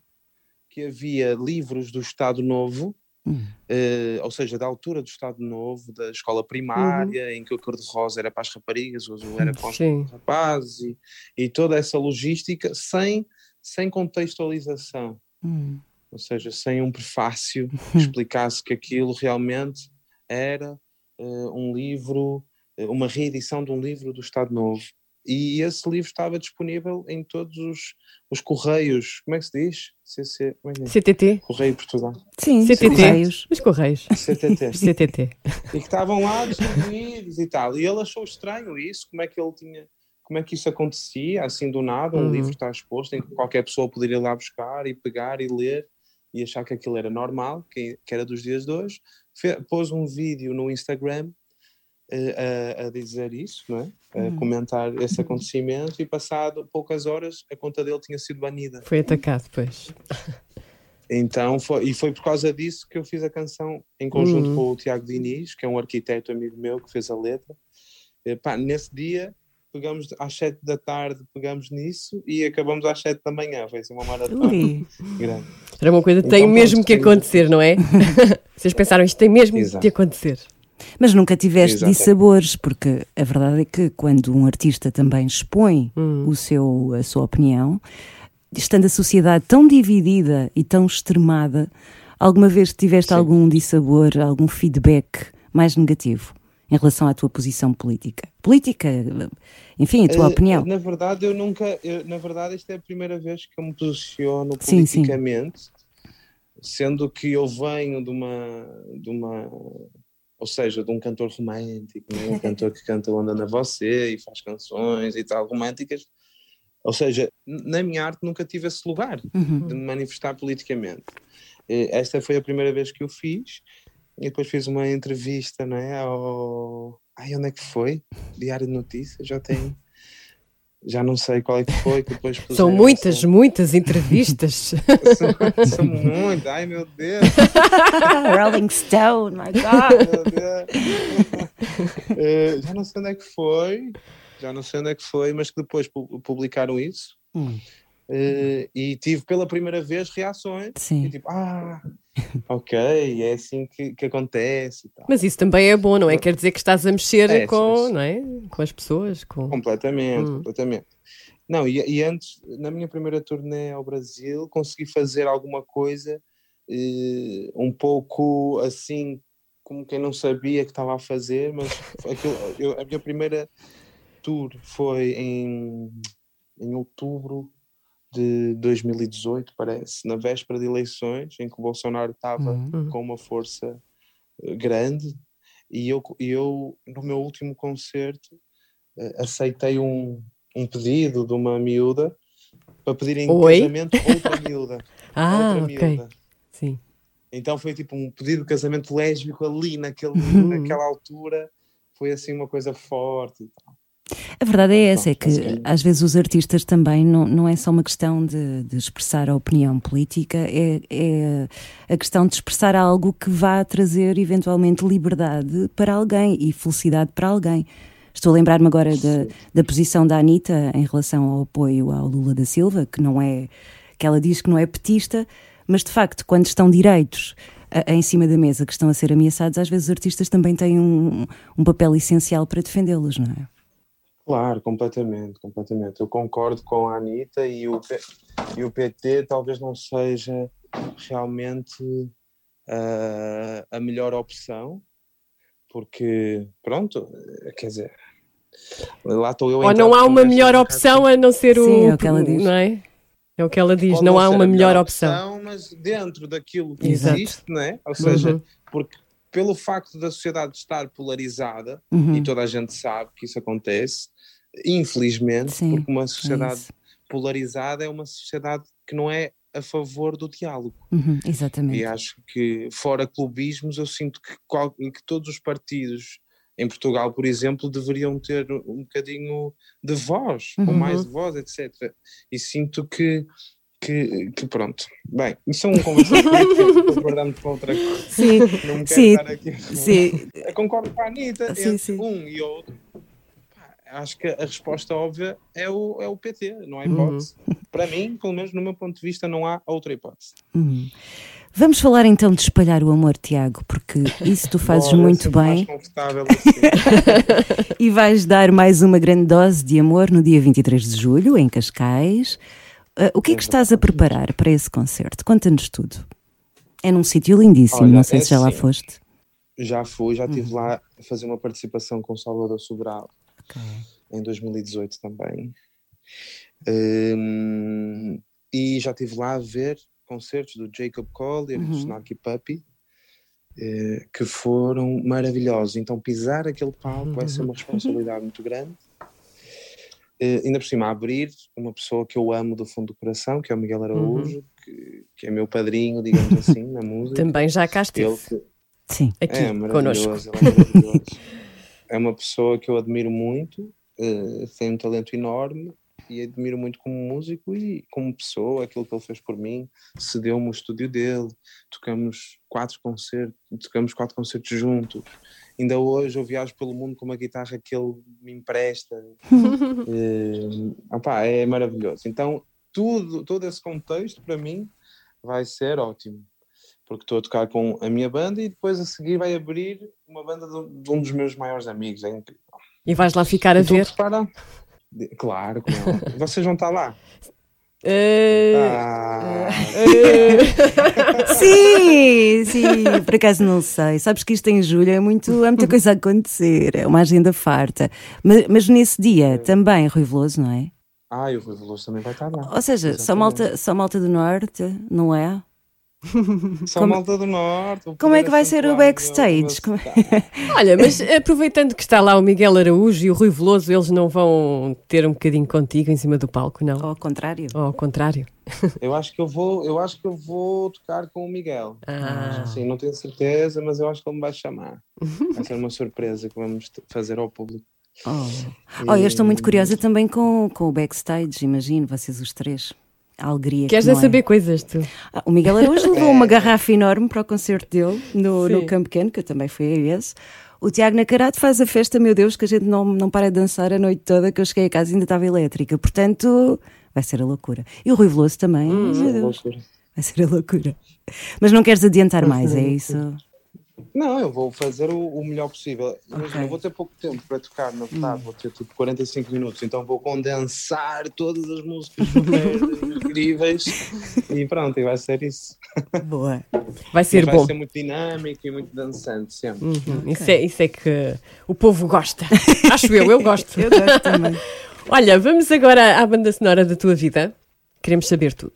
[0.70, 2.94] que havia livros do Estado Novo
[3.26, 7.30] Uh, ou seja, da altura do Estado Novo, da escola primária, uhum.
[7.30, 10.02] em que o cor-de-rosa era para as raparigas, o azul era para os Sim.
[10.10, 10.98] rapazes, e,
[11.36, 13.26] e, toda essa logística sem,
[13.62, 15.20] sem contextualização.
[15.42, 15.78] Uhum.
[16.10, 19.90] Ou seja, sem um prefácio que explicasse que aquilo realmente
[20.28, 20.72] era
[21.18, 22.44] uh, um livro,
[22.76, 24.82] eh, uma reedição de um livro do Estado Novo.
[25.26, 27.94] E esse livro estava disponível em todos os,
[28.30, 29.90] os correios, como é que se diz?
[30.02, 30.86] CC, é é?
[30.86, 31.38] CTT.
[31.38, 32.12] Correio Portugal.
[32.38, 32.88] Sim, CTT.
[32.88, 33.46] Correios.
[33.50, 34.08] Os correios.
[34.14, 34.72] CTT.
[34.72, 35.30] CTT.
[35.70, 37.78] E que estavam lá distribuídos e tal.
[37.78, 39.86] E ele achou estranho isso, como é que ele tinha,
[40.24, 42.32] como é que isso acontecia, assim do nada, um uhum.
[42.32, 45.86] livro está exposto em que qualquer pessoa poderia ir lá buscar e pegar e ler
[46.32, 49.00] e achar que aquilo era normal, que, que era dos dias de hoje.
[49.68, 51.30] pôs um vídeo no Instagram
[52.12, 53.92] a, a, dizer isso, não é?
[54.14, 54.36] a uhum.
[54.36, 58.82] comentar esse acontecimento e passado poucas horas a conta dele tinha sido banida.
[58.82, 59.92] Foi atacado, pois.
[61.12, 64.54] Então, foi, e foi por causa disso que eu fiz a canção em conjunto uhum.
[64.54, 67.52] com o Tiago Diniz, que é um arquiteto amigo meu que fez a letra.
[68.24, 69.34] E, pá, nesse dia,
[69.72, 73.66] pegamos às 7 da tarde, pegamos nisso e acabamos às 7 da manhã.
[73.68, 74.50] Foi assim uma maratona
[75.18, 75.46] grande.
[75.80, 77.74] Era uma coisa que então, tem mesmo que acontecer, não é?
[78.56, 79.82] Vocês pensaram, isto tem mesmo Exato.
[79.82, 80.38] de acontecer.
[80.98, 86.24] Mas nunca tiveste dissabores, porque a verdade é que quando um artista também expõe hum.
[86.26, 87.80] o seu, a sua opinião,
[88.56, 91.70] estando a sociedade tão dividida e tão extremada,
[92.18, 93.18] alguma vez tiveste Sim.
[93.18, 96.34] algum dissabor, algum feedback mais negativo?
[96.70, 98.28] em relação à tua posição política?
[98.40, 98.88] Política,
[99.78, 100.64] enfim, a tua uh, opinião.
[100.64, 103.74] Na verdade, eu nunca, eu, na verdade, esta é a primeira vez que eu me
[103.74, 105.70] posiciono sim, politicamente, sim.
[106.62, 109.50] sendo que eu venho de uma, de uma
[110.40, 112.28] ou seja, de um cantor romântico, né?
[112.28, 116.06] um cantor que canta Onda na Você e faz canções e tal, românticas.
[116.82, 119.66] Ou seja, na minha arte nunca tive esse lugar uhum.
[119.68, 121.04] de me manifestar politicamente.
[121.68, 123.60] Esta foi a primeira vez que eu fiz
[124.18, 127.00] e depois fiz uma entrevista não é, ao.
[127.16, 128.02] Ai, onde é que foi?
[128.36, 129.76] Diário de Notícias, já tem.
[130.86, 134.54] Já não sei qual é que foi que depois São muitas, muitas entrevistas.
[135.16, 137.24] são, são muitas, ai meu Deus,
[138.38, 140.12] Rolling Stone, my God.
[140.12, 141.50] meu Deus.
[142.16, 143.92] Eh, já não sei onde é que foi,
[144.40, 147.58] já não sei onde é que foi, mas que depois pu- publicaram isso Hum.
[148.10, 151.04] Eh, e tive pela primeira vez reações Sim.
[151.06, 151.80] e tipo, ah,
[152.48, 155.06] ok, é assim que, que acontece e tal.
[155.08, 156.18] Mas isso também é bom, não é?
[156.18, 158.20] Quer dizer que estás a mexer É, com, não é?
[158.50, 159.24] com as pessoas.
[159.24, 159.48] Com...
[159.48, 160.36] Completamente, Hum.
[160.38, 160.86] completamente.
[161.48, 166.22] Não, e, e antes, na minha primeira turnê ao Brasil, consegui fazer alguma coisa
[166.68, 169.20] eh, um pouco assim,
[169.64, 171.68] como quem não sabia que estava a fazer, mas
[172.08, 173.48] aquilo, eu- a minha primeira
[174.22, 175.90] tour foi em,
[176.60, 177.50] em outubro
[178.12, 182.88] de 2018, parece, na véspera de eleições, em que o Bolsonaro estava Uhum.
[182.90, 183.80] com uma força
[184.42, 185.16] eh, grande,
[185.70, 188.38] e eu, e eu no meu último concerto,
[188.98, 190.22] eh, aceitei um,
[190.56, 192.14] um pedido de uma miúda
[192.84, 193.60] para pedir em Oi?
[193.60, 194.78] casamento outra miúda.
[195.14, 195.66] Ah, outra ok.
[195.66, 196.08] miúda.
[196.50, 196.78] Sim.
[197.32, 200.48] Então foi tipo um pedido de casamento lésbico ali naquele, Uhum.
[200.48, 201.48] naquela altura.
[201.96, 203.44] Foi assim uma coisa forte.
[203.44, 203.76] e tal.
[204.38, 205.28] A verdade é essa, é que
[205.64, 209.34] às vezes os artistas também não, não é só uma questão de, de expressar a
[209.36, 211.48] opinião política, é, é
[211.88, 217.28] a questão de expressar algo que vá trazer eventualmente liberdade para alguém e felicidade para
[217.28, 217.66] alguém.
[218.12, 222.34] Estou a lembrar-me agora da, da posição da Anitta em relação ao apoio ao Lula
[222.34, 223.48] da Silva, que não é
[223.98, 225.26] que ela diz que não é petista,
[225.66, 227.34] mas de facto, quando estão direitos
[227.70, 230.56] a- em cima da mesa que estão a ser ameaçados, às vezes os artistas também
[230.56, 231.24] têm um,
[231.56, 233.59] um papel essencial para defendê-los, não é?
[234.26, 236.00] Claro, completamente, completamente.
[236.00, 237.98] Eu concordo com a Anitta e o, P-
[238.56, 240.50] e o PT talvez não seja
[241.08, 242.08] realmente
[242.68, 244.82] ah, a melhor opção,
[245.68, 247.08] porque, pronto,
[247.44, 247.92] eh, quer dizer,
[249.04, 251.64] lá estou eu Ou entrar não há uma melhor opção a não ser o.
[251.64, 252.44] Sim, é o que ela diz.
[252.44, 252.82] Não é?
[253.38, 255.40] É o que ela diz, não há uma melhor opção.
[255.42, 257.16] mas dentro daquilo que Exato.
[257.16, 257.80] existe, né?
[257.86, 258.42] ou seja, Uhum.
[258.70, 258.96] porque
[259.30, 262.16] pelo facto da sociedade estar polarizada, Uhum.
[262.16, 264.08] e toda a gente sabe que isso acontece,
[264.64, 266.72] infelizmente, Sim, porque uma É sociedade isso.
[267.08, 270.76] polarizada é uma sociedade que não é a favor do diálogo.
[270.92, 271.78] Uhum, exatamente.
[271.78, 276.20] E acho que, fora clubismos, eu sinto que, qual- que todos os partidos
[276.56, 280.78] em Portugal, por exemplo, deveriam ter um bocadinho de voz, ou Uhum.
[280.78, 281.72] mais voz, etc.
[282.30, 283.26] E sinto que,
[283.80, 284.86] que, que pronto.
[285.08, 288.02] Bem, isso é um conversa política, estou guardando para outra coisa.
[288.10, 288.48] Sim, Não
[288.84, 289.62] quero sim, estar aqui.
[289.62, 290.28] sim.
[290.34, 291.98] Eu concordo com a Anitta, Sim, entre sim.
[291.98, 292.74] um e outro.
[293.54, 296.92] pá, Acho que a resposta óbvia é o, é o PT, não há Uhum.
[296.92, 297.34] hipótese.
[297.72, 300.34] Para mim, pelo menos no meu ponto de vista, não há outra hipótese.
[300.54, 300.88] Uhum.
[301.52, 305.64] Vamos falar então de espalhar o amor, Tiago, porque isso tu fazes Bora, muito mais
[305.64, 305.76] bem
[306.28, 306.60] assim.
[307.80, 311.48] e vais dar mais uma grande dose de amor no dia 23 de julho, em
[311.48, 312.38] Cascais.
[312.96, 315.24] Ah, o que é que estás a preparar para esse concerto?
[315.24, 315.96] Conta-nos tudo.
[316.82, 318.58] É num sítio lindíssimo, Olha, não sei é se já lá assim.
[318.58, 319.00] foste.
[319.58, 320.30] Já fui, já Uhum.
[320.30, 323.08] estive lá a fazer uma participação com Salvador Sobral
[324.10, 325.52] em 2018 também.
[326.66, 328.20] Hum,
[328.52, 331.78] e já estive lá a ver concertos do Jacob Collier e do Uhum.
[331.78, 332.64] Snarky Puppy
[333.58, 335.76] eh, que foram maravilhosos.
[335.76, 338.76] Então pisar aquele palco vai ser uma responsabilidade muito grande.
[340.20, 343.50] Eh, ainda por cima, abrir uma pessoa que eu amo do fundo do coração, que
[343.50, 347.22] é o Miguel Araújo, que, que é meu padrinho, digamos assim, na música.
[347.22, 348.28] Também já cá Ele estive.
[348.28, 348.50] que-
[348.94, 349.12] Sim.
[349.20, 350.08] Aqui, é connosco.
[350.08, 351.00] maravilhoso, ele é
[351.94, 355.72] é uma pessoa que eu admiro muito, eh, tem um talento enorme
[356.10, 359.68] e admiro muito como músico e como pessoa, aquilo que ele fez por mim,
[359.98, 361.28] cedeu-me o estúdio dele,
[361.70, 365.02] tocamos quatro concertos, tocamos quatro concertos juntos.
[365.58, 368.96] Ainda hoje eu viajo pelo mundo com uma guitarra que ele me empresta.
[369.88, 372.02] Eh, opá, é maravilhoso.
[372.06, 374.68] Então, tudo, todo esse contexto para mim
[375.22, 376.24] vai ser ótimo
[376.90, 380.24] porque estou a tocar com a minha banda e depois a seguir vai abrir uma
[380.24, 382.02] banda de, um dos meus maiores amigos.
[382.02, 382.42] É incrível.
[382.84, 383.86] E vais lá ficar a ver.
[384.92, 385.62] De- Claro.
[386.18, 386.94] Vocês vão estar lá.
[387.82, 389.48] Eh, Ah,
[391.34, 393.98] Sim, sim, por acaso não sei.
[393.98, 397.32] Sabes que isto em julho é muito, há muita coisa a acontecer, é uma agenda
[397.32, 397.90] farta.
[398.22, 400.70] Mas, mas nesse dia também, Rui Veloso, não é?
[401.10, 402.50] ah, e o Rui Veloso também vai estar lá.
[402.54, 405.42] Ou seja, só malta, só malta do Norte, não é?
[406.66, 407.94] Só como- malta do Norte.
[407.98, 409.60] como é que vai ser o backstage?
[409.60, 410.06] Como- sotaque.
[410.56, 414.08] Olha, mas aproveitando que está lá o Miguel Araújo e o Rui Veloso, eles não
[414.08, 416.76] vão ter um bocadinho contigo em cima do palco, não?
[416.78, 417.46] Ou ao contrário.
[417.54, 418.26] Ou ao contrário?
[418.80, 421.76] Eu acho que eu vou, eu acho que eu vou tocar com o Miguel.
[421.86, 422.44] Ah.
[422.46, 424.80] Sim, não tenho certeza, mas eu acho que ele me vai chamar.
[425.34, 427.64] Vai ser uma surpresa que vamos fazer ao público.
[428.06, 432.72] Oh, oh eu estou muito curiosa também com, com o backstage, imagino, vocês os três.
[433.20, 434.80] Alegria Queres que é não saber coisas, tu?
[435.12, 438.66] Ah, o Miguel Araújo levou uma garrafa enorme para o concerto dele no, no.
[438.66, 440.14] Campo Pequeno, que eu também fui a esse.
[440.60, 443.40] O Tiago Nacarato faz a festa, meu Deus, que a gente não, não para de
[443.40, 445.78] dançar a noite toda, que eu cheguei a casa e ainda estava elétrica.
[445.78, 446.60] Portanto,
[446.94, 447.64] vai ser a loucura.
[447.84, 449.58] E o Rui Veloso também, meu Deus, Loucura.
[449.96, 450.76] vai ser a loucura.
[451.40, 453.16] Mas não queres adiantar mais, é isso?
[453.94, 455.98] Não, eu vou fazer o, o melhor possível.
[456.08, 456.42] Imagina, Ok.
[456.42, 459.84] eu vou ter pouco tempo para tocar, na verdade, vou ter tipo 45 minutos, então
[459.84, 462.06] vou condensar todas as músicas
[462.82, 463.64] incríveis
[464.30, 465.56] e pronto, e vai ser isso.
[466.04, 466.42] Boa.
[466.92, 467.46] Vai ser vai bom.
[467.46, 469.64] ser muito dinâmico e muito dançante sempre.
[469.66, 471.14] Uhum, Isso, é, isso é que
[471.46, 472.24] o povo gosta.
[472.72, 473.58] Acho eu, eu gosto.
[473.60, 474.38] Eu gosto também.
[474.88, 477.34] Olha, vamos agora à banda sonora da tua vida.
[477.82, 478.54] Queremos saber tudo.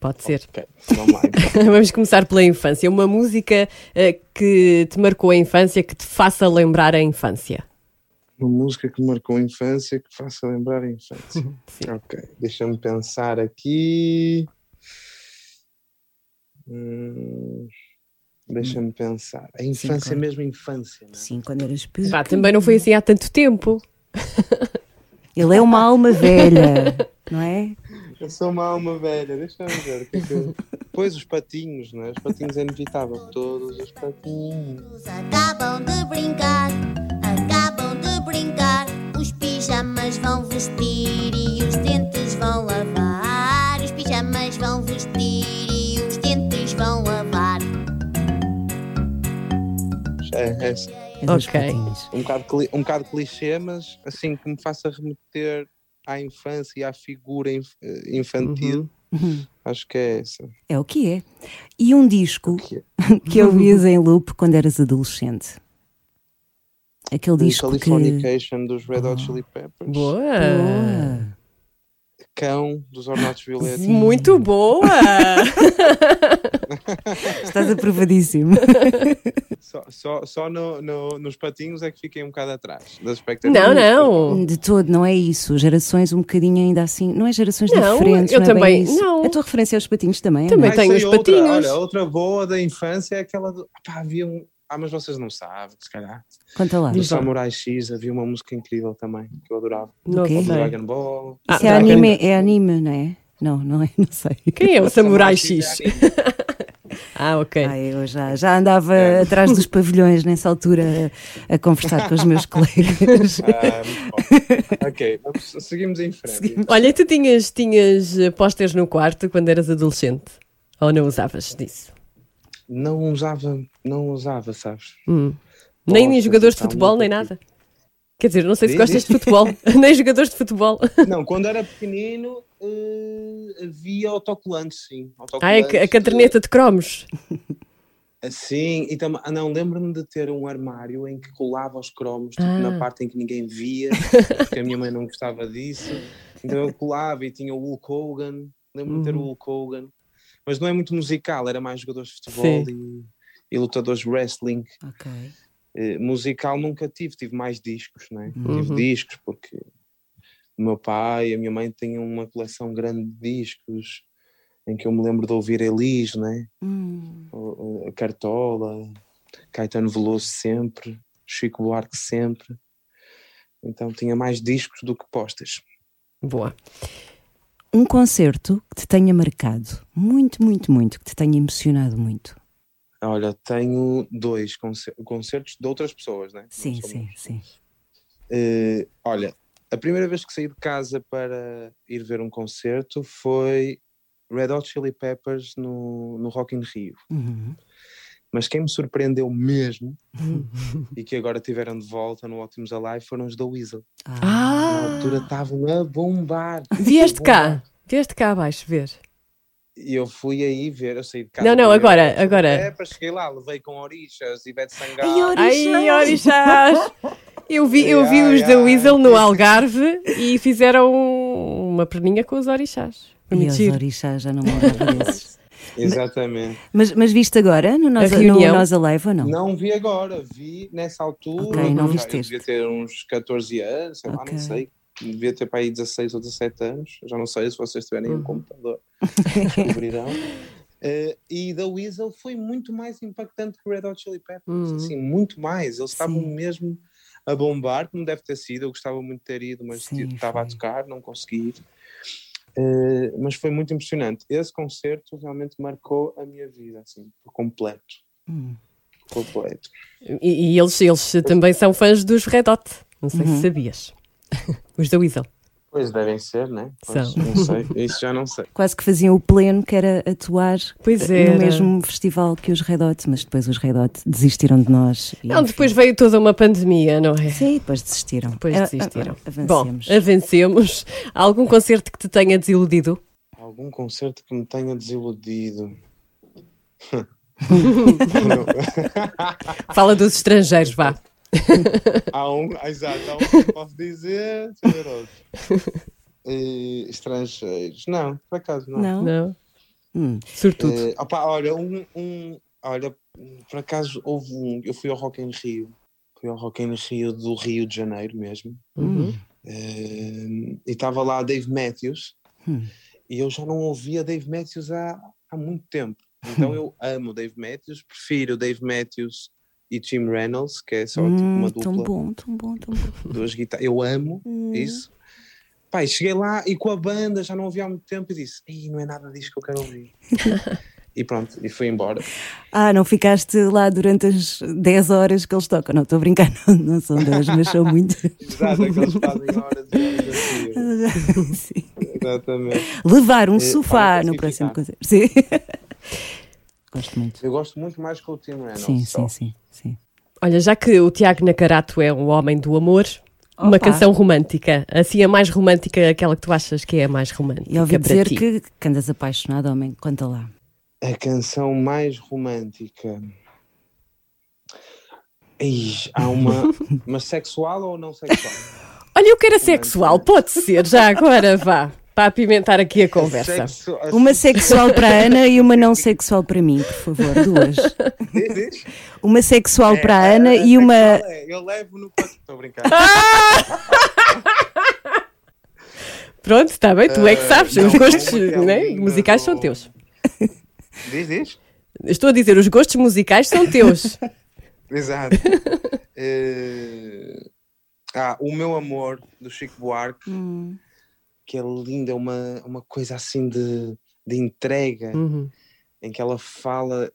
[0.00, 0.42] Pode ser.
[0.48, 1.20] Ok, vamos lá.
[1.24, 1.64] então.
[1.72, 2.88] Vamos começar pela infância.
[2.88, 7.64] Uma música eh, que te marcou a infância, que te faça lembrar a infância.
[8.38, 11.42] Uma música que marcou a infância, que faça lembrar a infância.
[11.66, 11.90] Sim.
[11.90, 14.46] Ok, deixa-me pensar aqui.
[16.68, 17.66] Hum,
[18.48, 19.48] deixa-me pensar.
[19.58, 20.20] A infância, claro.
[20.20, 21.16] mesmo infância, não é?
[21.16, 22.12] Sim, quando eras pequeno.
[22.12, 23.82] Pá, também não foi assim há tanto tempo.
[25.36, 26.96] Ele é uma alma velha,
[27.30, 27.74] não é?
[28.20, 30.02] Eu sou uma alma velha, deixa-me ver.
[30.02, 30.54] o que é que eu-
[30.92, 32.10] Pois os patinhos, não é?
[32.10, 33.16] Os patinhos é inevitável.
[33.30, 34.82] Todos os patinhos.
[35.06, 36.70] Acabam de brincar,
[37.22, 38.86] acabam de brincar.
[39.16, 43.80] Os pijamas vão vestir e os dentes vão lavar.
[43.84, 47.60] Os pijamas vão vestir e os dentes vão lavar.
[50.34, 51.70] É, é assim, É Ok.
[52.12, 55.66] um, bocado, um bocado clichê, mas assim que me faça remeter
[56.08, 59.44] à infância e à figura inf- eh, infantil, Uhum.
[59.64, 60.48] acho que é essa.
[60.68, 61.22] É o que é.
[61.78, 62.82] E um disco Que é.
[63.30, 65.56] que ouvias em loop quando eras adolescente?
[67.12, 67.78] Aquele The disco que...
[67.78, 69.90] Californication dos Red Hot Chili Peppers.
[69.90, 70.22] Boa!
[70.22, 71.38] Boa.
[72.34, 73.80] Cão dos Ornatos Violetas.
[73.80, 74.86] Muito boa!
[77.42, 78.54] Estás aprovadíssimo.
[79.68, 83.74] Só, só, só no, no- nos patinhos é que fiquei um bocado atrás das expectativas.
[83.74, 83.74] não,
[84.34, 84.46] não.
[84.46, 85.58] De todo, não é isso.
[85.58, 87.12] Gerações um bocadinho ainda assim.
[87.12, 88.32] Não é gerações Não, diferentes.
[88.32, 88.96] eu não é bem também- isso.
[88.98, 89.24] não.
[89.26, 90.46] A tua referência aos patinhos também.
[90.46, 90.76] é, Também não é?
[90.80, 91.50] tenho os outra, patinhos.
[91.50, 93.68] Olha, outra boa da infância é aquela do.
[93.84, 94.46] Pá, havia um.
[94.70, 96.24] Ah, mas vocês não sabem, se calhar.
[96.56, 96.90] Conta lá.
[96.94, 97.02] Lá.
[97.02, 99.90] Samurai X havia uma música incrível também, que eu adorava.
[100.06, 100.42] Do sei.
[100.44, 101.38] Dragon Ball.
[101.46, 103.16] Ah, Isso é anime, é anime, não é?
[103.40, 103.90] Não, não é?
[103.98, 104.36] Não sei.
[104.54, 105.64] Quem é o Samurai Samurai X?
[105.80, 105.92] X
[107.14, 107.64] ah, ok.
[107.64, 111.10] Ai, eu já, já andava atrás dos pavilhões nessa altura
[111.48, 113.40] a, a conversar com os meus colegas.
[113.40, 114.88] Ah, muito bom.
[114.88, 116.56] ok, vamos, seguimos em frente.
[116.68, 120.32] Olha, tu tinhas, tinhas pósteres no quarto quando eras adolescente?
[120.80, 121.92] Ou não usavas disso?
[122.68, 124.94] Não usava, não usava, sabes?
[125.08, 125.32] Hum.
[125.86, 127.38] Nem, Pósteres, jogadores de futebol, nem nada?
[128.20, 129.46] Quer dizer, não sei se gostas de futebol.
[129.80, 130.80] nem jogadores de futebol.
[131.06, 135.12] Não, quando era pequenino eh, havia autocolantes, sim.
[135.16, 137.06] Ah, é Autocolantes, que- a caderneta de cromos.
[138.20, 141.90] eh, Sim, e também, ah, não, lembro-me de ter um armário em que colava os
[141.90, 142.58] cromos, tipo, Ah.
[142.58, 143.90] na parte em que ninguém via,
[144.36, 145.92] porque a minha mãe não gostava disso.
[146.42, 149.26] Então eu colava e tinha o Hulk Hogan, lembro-me de ter o Uhum.
[149.26, 149.88] Hulk Hogan,
[150.44, 153.04] mas não é muito musical, era mais jogadores de futebol e,
[153.52, 154.64] e lutadores de wrestling.
[154.82, 155.08] ok.
[155.80, 158.32] Eh, musical nunca tive, tive mais discos, né?
[158.32, 158.74] Tive Uhum.
[158.74, 159.56] discos porque
[160.56, 163.12] o meu pai e a minha mãe tinham uma coleção grande de
[163.42, 164.02] discos
[164.66, 166.48] em que eu me lembro de ouvir Elis, né?
[166.60, 168.92] Hum, O- o- a Cartola,
[169.52, 172.56] Caetano Veloso sempre, Chico Buarque sempre.
[173.62, 175.60] Então tinha mais discos do que postas.
[176.20, 176.56] Boa.
[177.72, 182.34] Um concerto que te tenha marcado muito, muito, muito, que te tenha emocionado muito.
[183.02, 186.46] Olha, tenho dois concer- concertos de outras pessoas, né?
[186.50, 187.42] Sim, sim, sim.
[188.30, 189.34] Eh, olha,
[189.70, 193.78] a primeira vez que saí de casa para ir ver um concerto foi
[194.30, 196.94] Red Hot Chili Peppers no, no Rock in Rio.
[197.10, 197.54] Uhum.
[198.32, 199.96] Mas quem me surpreendeu mesmo
[200.94, 203.82] e que agora tiveram de volta no Optimus Alive foram os da Weasel.
[204.04, 206.62] Ah, Na altura estavam a bombar.
[206.78, 207.62] Vieste cá.
[207.86, 208.90] Vieste cá abaixo ver.
[209.80, 211.48] E eu fui aí ver, eu saí de casa.
[211.48, 212.58] Não, não, agora, Chili agora.
[212.58, 215.10] Peppers, cheguei lá, levei com Orixas, Ivete Sangalo.
[215.10, 215.74] Ai, Orixás!
[215.74, 216.92] Ai, orixás!
[217.48, 218.56] Eu vi, eu vi Ai, os da ai.
[218.56, 223.06] Weasel no Algarve e fizeram uma perninha com os orixás.
[223.30, 225.38] E os orixás já não desses.
[225.76, 226.58] Exatamente.
[226.72, 228.54] Mas, mas viste agora no Nós, no reunião?
[228.56, 229.26] Nós Alive ou não?
[229.26, 231.60] Não vi agora, vi nessa altura.
[231.60, 232.32] Ok, não Já, viste eu este.
[232.32, 234.32] devia ter uns 14 anos, sei lá, Ok.
[234.32, 234.70] não sei.
[235.00, 236.98] Devia ter para aí 16 ou 17 anos.
[237.04, 238.18] Já não sei se vocês tiverem Uhum.
[238.18, 238.80] um computador.
[239.56, 240.06] Descobrirão.
[240.80, 244.42] Eh, e da Weasel foi muito mais impactante que o Red Hot Chili Peppers.
[244.70, 244.76] Uhum.
[244.76, 245.78] Assim, muito mais.
[245.78, 246.78] Eles estavam mesmo
[247.26, 248.62] a bombar, como deve ter sido.
[248.64, 250.52] Eu gostava muito de ter ido, mas Sim, estava a foi.
[250.52, 251.54] tocar, não consegui ir.
[252.56, 254.24] Eh, mas foi muito impressionante.
[254.28, 257.82] Esse concerto realmente marcou a minha vida, assim, por completo.
[258.28, 258.54] Hum.
[259.08, 259.70] Por completo.
[260.20, 262.62] E, e eles, eles também são fãs dos Red Hot.
[263.00, 263.94] Não sei se sabias.
[264.76, 265.24] Os da Weasel.
[265.70, 266.70] Pois devem ser, né?
[266.86, 267.22] Pois, São.
[267.22, 267.66] não sei.
[267.76, 268.46] Isso já não sei.
[268.54, 271.34] Quase que faziam o pleno, que era atuar Pois eh, era.
[271.34, 275.14] no mesmo festival que os Red Hot, mas depois os Red Hot desistiram de nós.
[275.22, 277.30] e, Não, depois veio toda uma pandemia, não é?
[277.30, 278.30] Sim, depois desistiram.
[278.30, 279.14] Depois Ah, desistiram.
[279.26, 279.90] ah, Bom, avancemos.
[279.90, 280.86] avancemos.
[281.14, 282.98] Há algum concerto que te tenha desiludido?
[283.38, 285.70] Algum concerto que me tenha desiludido.
[289.74, 290.94] Fala dos estrangeiros, vá.
[292.12, 294.52] há um, ah, exato, há um que eu posso dizer,
[294.86, 295.08] outro.
[296.30, 297.84] Eh, estrangeiros.
[297.88, 298.80] Não, por acaso não.
[298.80, 299.02] Não?
[299.02, 299.36] Não?
[299.94, 300.20] Hum.
[300.26, 300.74] Sobretudo.
[300.74, 302.94] Eh, opa, olha, um, um- olha,
[303.50, 305.72] por acaso houve um, eu fui ao Rock in Rio,
[306.20, 309.14] fui ao Rock in Rio do Rio de Janeiro mesmo, Uhum.
[309.46, 312.14] eh, e estava lá Dave Matthews,
[312.46, 312.66] Hum.
[313.08, 315.00] e eu já não ouvia Dave Matthews há,
[315.30, 316.02] há muito tempo.
[316.26, 319.30] Então eu amo Dave Matthews, prefiro Dave Matthews
[319.70, 322.74] e Jim Reynolds, que é só tipo Hum, uma tão dupla, bom, tão bom, tão
[322.74, 322.90] bom.
[323.12, 323.64] duas guitarras.
[323.64, 324.52] Eu amo Hum.
[324.54, 324.90] isso.
[325.70, 328.40] Pai, cheguei lá e com a banda já não ouvia há muito tempo e disse:
[328.46, 329.92] Ei, não é nada disso que eu quero ouvir.
[330.96, 332.02] e pronto, e fui embora.
[332.50, 335.74] Ah, não ficaste lá durante as 10 horas que eles tocam.
[335.74, 337.94] Não, estou a brincar, não, não são 10, mas são muito.
[338.18, 341.36] Exato, é que eles fazem horas e horas.
[341.36, 341.64] Sim.
[342.02, 342.64] Exatamente.
[342.86, 344.54] Levar um Eh, sofá no próximo ficar.
[344.62, 344.86] concerto.
[344.88, 345.10] Sim.
[346.78, 347.26] Gosto muito.
[347.26, 348.60] Eu gosto muito mais que o Tim Reynolds.
[348.60, 349.76] Sim, sim, sim, sim.
[350.22, 352.84] Olha, já que o Tiago Nacarato é um homem do amor,
[353.38, 353.58] uma Opa.
[353.58, 354.66] canção romântica.
[354.70, 357.48] Assim, a mais romântica, aquela que tu achas que é a mais romântica.
[357.48, 358.16] E ouvi para dizer ti.
[358.16, 359.76] que, que andas apaixonado, homem.
[359.80, 360.28] Conta lá.
[360.82, 363.00] A canção mais romântica.
[365.40, 366.52] Ih, há uma.
[366.84, 368.32] Mas sexual ou não sexual?
[368.96, 371.70] Olha, eu quero a sexual, pode ser, já agora vá.
[371.98, 373.48] Para apimentar aqui a conversa.
[373.48, 377.24] Sexu- a Uma sexual para a Ana e uma não sexual para mim, por favor,
[377.24, 377.56] duas.
[378.14, 378.64] Diz.
[379.02, 380.76] Uma sexual É, para a a- Ana a e uma.
[380.76, 381.92] é, Eu levo no.
[381.98, 382.62] Estou a brincar.
[386.22, 387.56] Pronto, está bem, tu é que sabes.
[387.56, 389.68] não, os gostos é né, musicais são teus.
[390.92, 391.38] Diz, diz.
[391.84, 393.98] Estou a dizer, os gostos musicais são teus.
[394.70, 395.16] Exato.
[396.00, 397.18] Eh,
[397.92, 400.56] Ah, o meu amor do Chico Buarque, Hum,
[401.28, 403.76] que é linda, é uma, uma coisa assim de,
[404.06, 405.28] de entrega, Uhum.
[405.82, 406.90] em que ela fala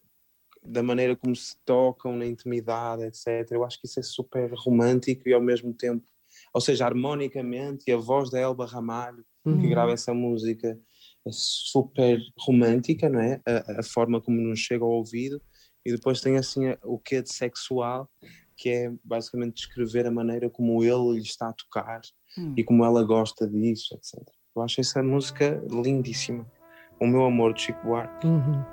[0.66, 3.52] da maneira como se tocam na intimidade, etc.
[3.52, 6.04] Eu acho que isso é super romântico e ao mesmo tempo,
[6.52, 9.24] ou seja, harmonicamente, e a voz da Elba Ramalho,
[9.62, 10.80] que grava essa música,
[11.28, 13.42] é super romântica, não é?
[13.46, 15.42] A, a forma como nos chega ao ouvido,
[15.86, 18.10] e depois tem assim o quê de sexual,
[18.56, 22.02] que é basicamente descrever a maneira como ele lhe está a tocar
[22.38, 22.54] Hum.
[22.58, 24.28] e como ela gosta disso, etc.
[24.56, 26.46] Eu acho essa música lindíssima.
[27.00, 28.26] O meu amor de Chico Buarque.
[28.26, 28.64] Uhum.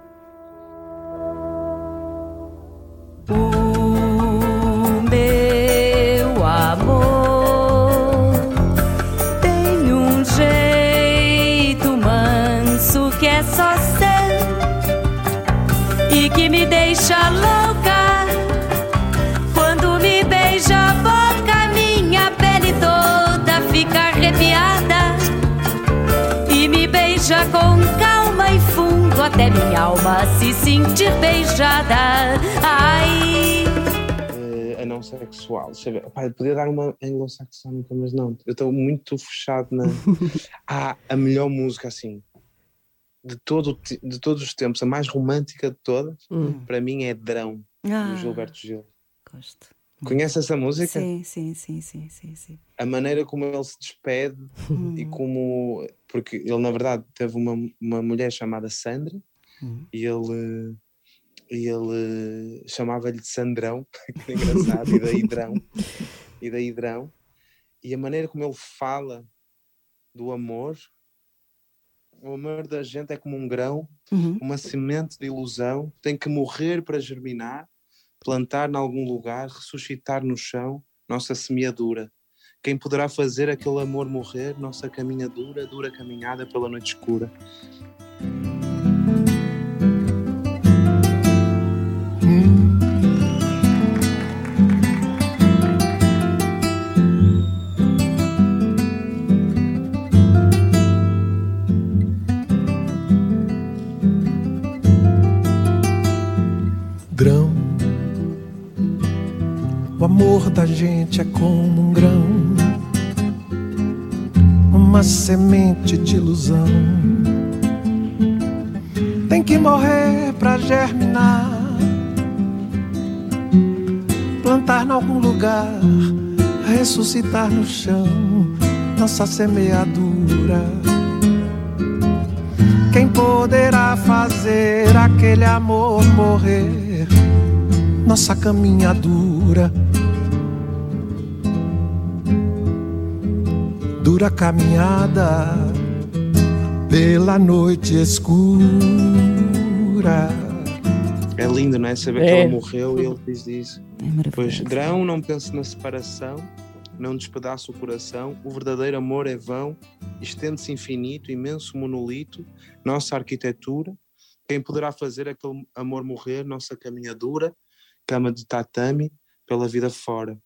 [29.40, 31.94] Até minha alma se sentir beijada.
[32.62, 33.64] Ai.
[34.36, 35.70] Eh, a não sexual.
[35.72, 36.04] Deixa eu ver.
[36.04, 38.36] Eu podia dar uma anglo-saxónica, mas não.
[38.44, 39.84] Eu estou muito fechado na.
[40.68, 42.22] ah, a melhor música assim.
[43.24, 46.62] De, todo, de todos os tempos, a mais romântica de todas, Hum.
[46.66, 48.86] para mim é Drão, Ah, do Gilberto Gil.
[49.32, 49.68] Gosto.
[50.04, 50.98] Conhece essa música?
[51.00, 52.58] Sim, sim, sim, sim, sim, sim.
[52.78, 54.36] A maneira como ele se despede
[54.96, 55.10] e Hum.
[55.10, 55.86] como.
[56.08, 59.18] Porque ele, na verdade, teve uma, uma mulher chamada Sandra
[59.62, 59.86] Hum.
[59.92, 60.76] e ele.
[61.52, 63.84] E ele chamava-lhe de Sandrão,
[64.24, 65.54] que é engraçado, e daí Drão.
[66.40, 67.12] E daí Drão.
[67.82, 69.26] E a maneira como ele fala
[70.14, 70.78] do amor,
[72.22, 74.38] o amor da gente é como um grão, Uhum.
[74.40, 77.68] uma semente de ilusão, tem que morrer para germinar,
[78.24, 82.12] plantar em algum lugar, ressuscitar no chão, nossa semeadura.
[82.62, 87.32] Quem poderá fazer aquele amor morrer, nossa caminhadura, dura caminhada pela noite escura.
[110.20, 112.26] Amor da gente é como um grão,
[114.70, 116.66] uma semente de ilusão.
[119.30, 121.50] Tem que morrer pra germinar,
[124.42, 125.72] plantar em algum lugar,
[126.66, 128.06] ressuscitar no chão
[128.98, 130.62] nossa semeadura.
[132.92, 137.08] Quem poderá fazer aquele amor morrer?
[138.06, 139.72] Nossa caminhadura.
[144.10, 145.54] Dura caminhada
[146.90, 148.40] pela noite escura.
[151.38, 151.94] É lindo, não é?
[151.94, 152.40] Saber que É.
[152.40, 153.80] ela morreu e ele diz isso.
[154.00, 154.32] É maravilhoso.
[154.32, 156.34] Pois, Drão, não pense na separação,
[156.98, 159.76] não despedaça o coração, o verdadeiro amor é vão,
[160.20, 162.44] estende-se infinito, imenso monolito,
[162.84, 163.94] nossa arquitetura.
[164.48, 167.54] Quem poderá fazer aquele amor morrer, nossa caminhadura,
[168.04, 169.12] cama de tatame,
[169.46, 170.36] pela vida fora.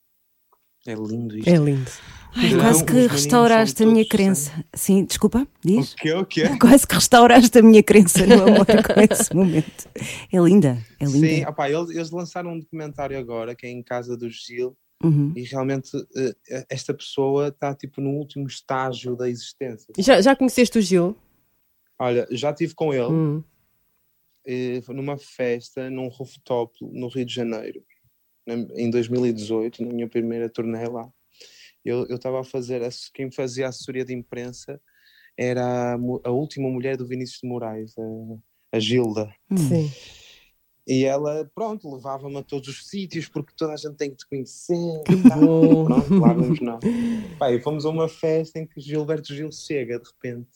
[0.87, 1.49] É lindo isto.
[1.49, 1.91] É lindo.
[2.37, 4.51] Ai, quase que restauraste a minha crença.
[4.75, 5.93] Sim, desculpa, diz.
[5.93, 6.13] O quê?
[6.15, 6.59] O quê?
[6.59, 9.89] Quase que restauraste a minha crença no amor com esse momento.
[10.33, 11.27] É linda, é linda.
[11.29, 15.33] Sim, opá, eles, eles lançaram um documentário agora, que é em casa do Gil, Uhum.
[15.37, 19.93] e realmente eh, esta pessoa está tipo no último estágio da existência.
[19.99, 21.15] Já, já conheceste o Gil?
[21.99, 23.45] Olha, já estive com ele Hum.
[24.47, 27.83] eh, numa festa num rooftop no Rio de Janeiro,
[28.47, 31.09] em 2018, na minha primeira turnê lá.
[31.85, 32.81] Eu eu estava a fazer,
[33.13, 34.81] quem fazia a assessoria de imprensa
[35.37, 39.33] era a, a última mulher do Vinícius de Moraes, a, a Gilda.
[39.57, 39.91] Sim.
[40.87, 44.29] E ela, pronto, levava-me a todos os sítios porque toda a gente tem que te
[44.29, 45.03] conhecer.
[45.09, 45.85] e tal.
[45.87, 46.81] Pronto, lá vamos nós.
[47.39, 50.51] Pá, e fomos a uma festa em que Gilberto Gil chega de repente.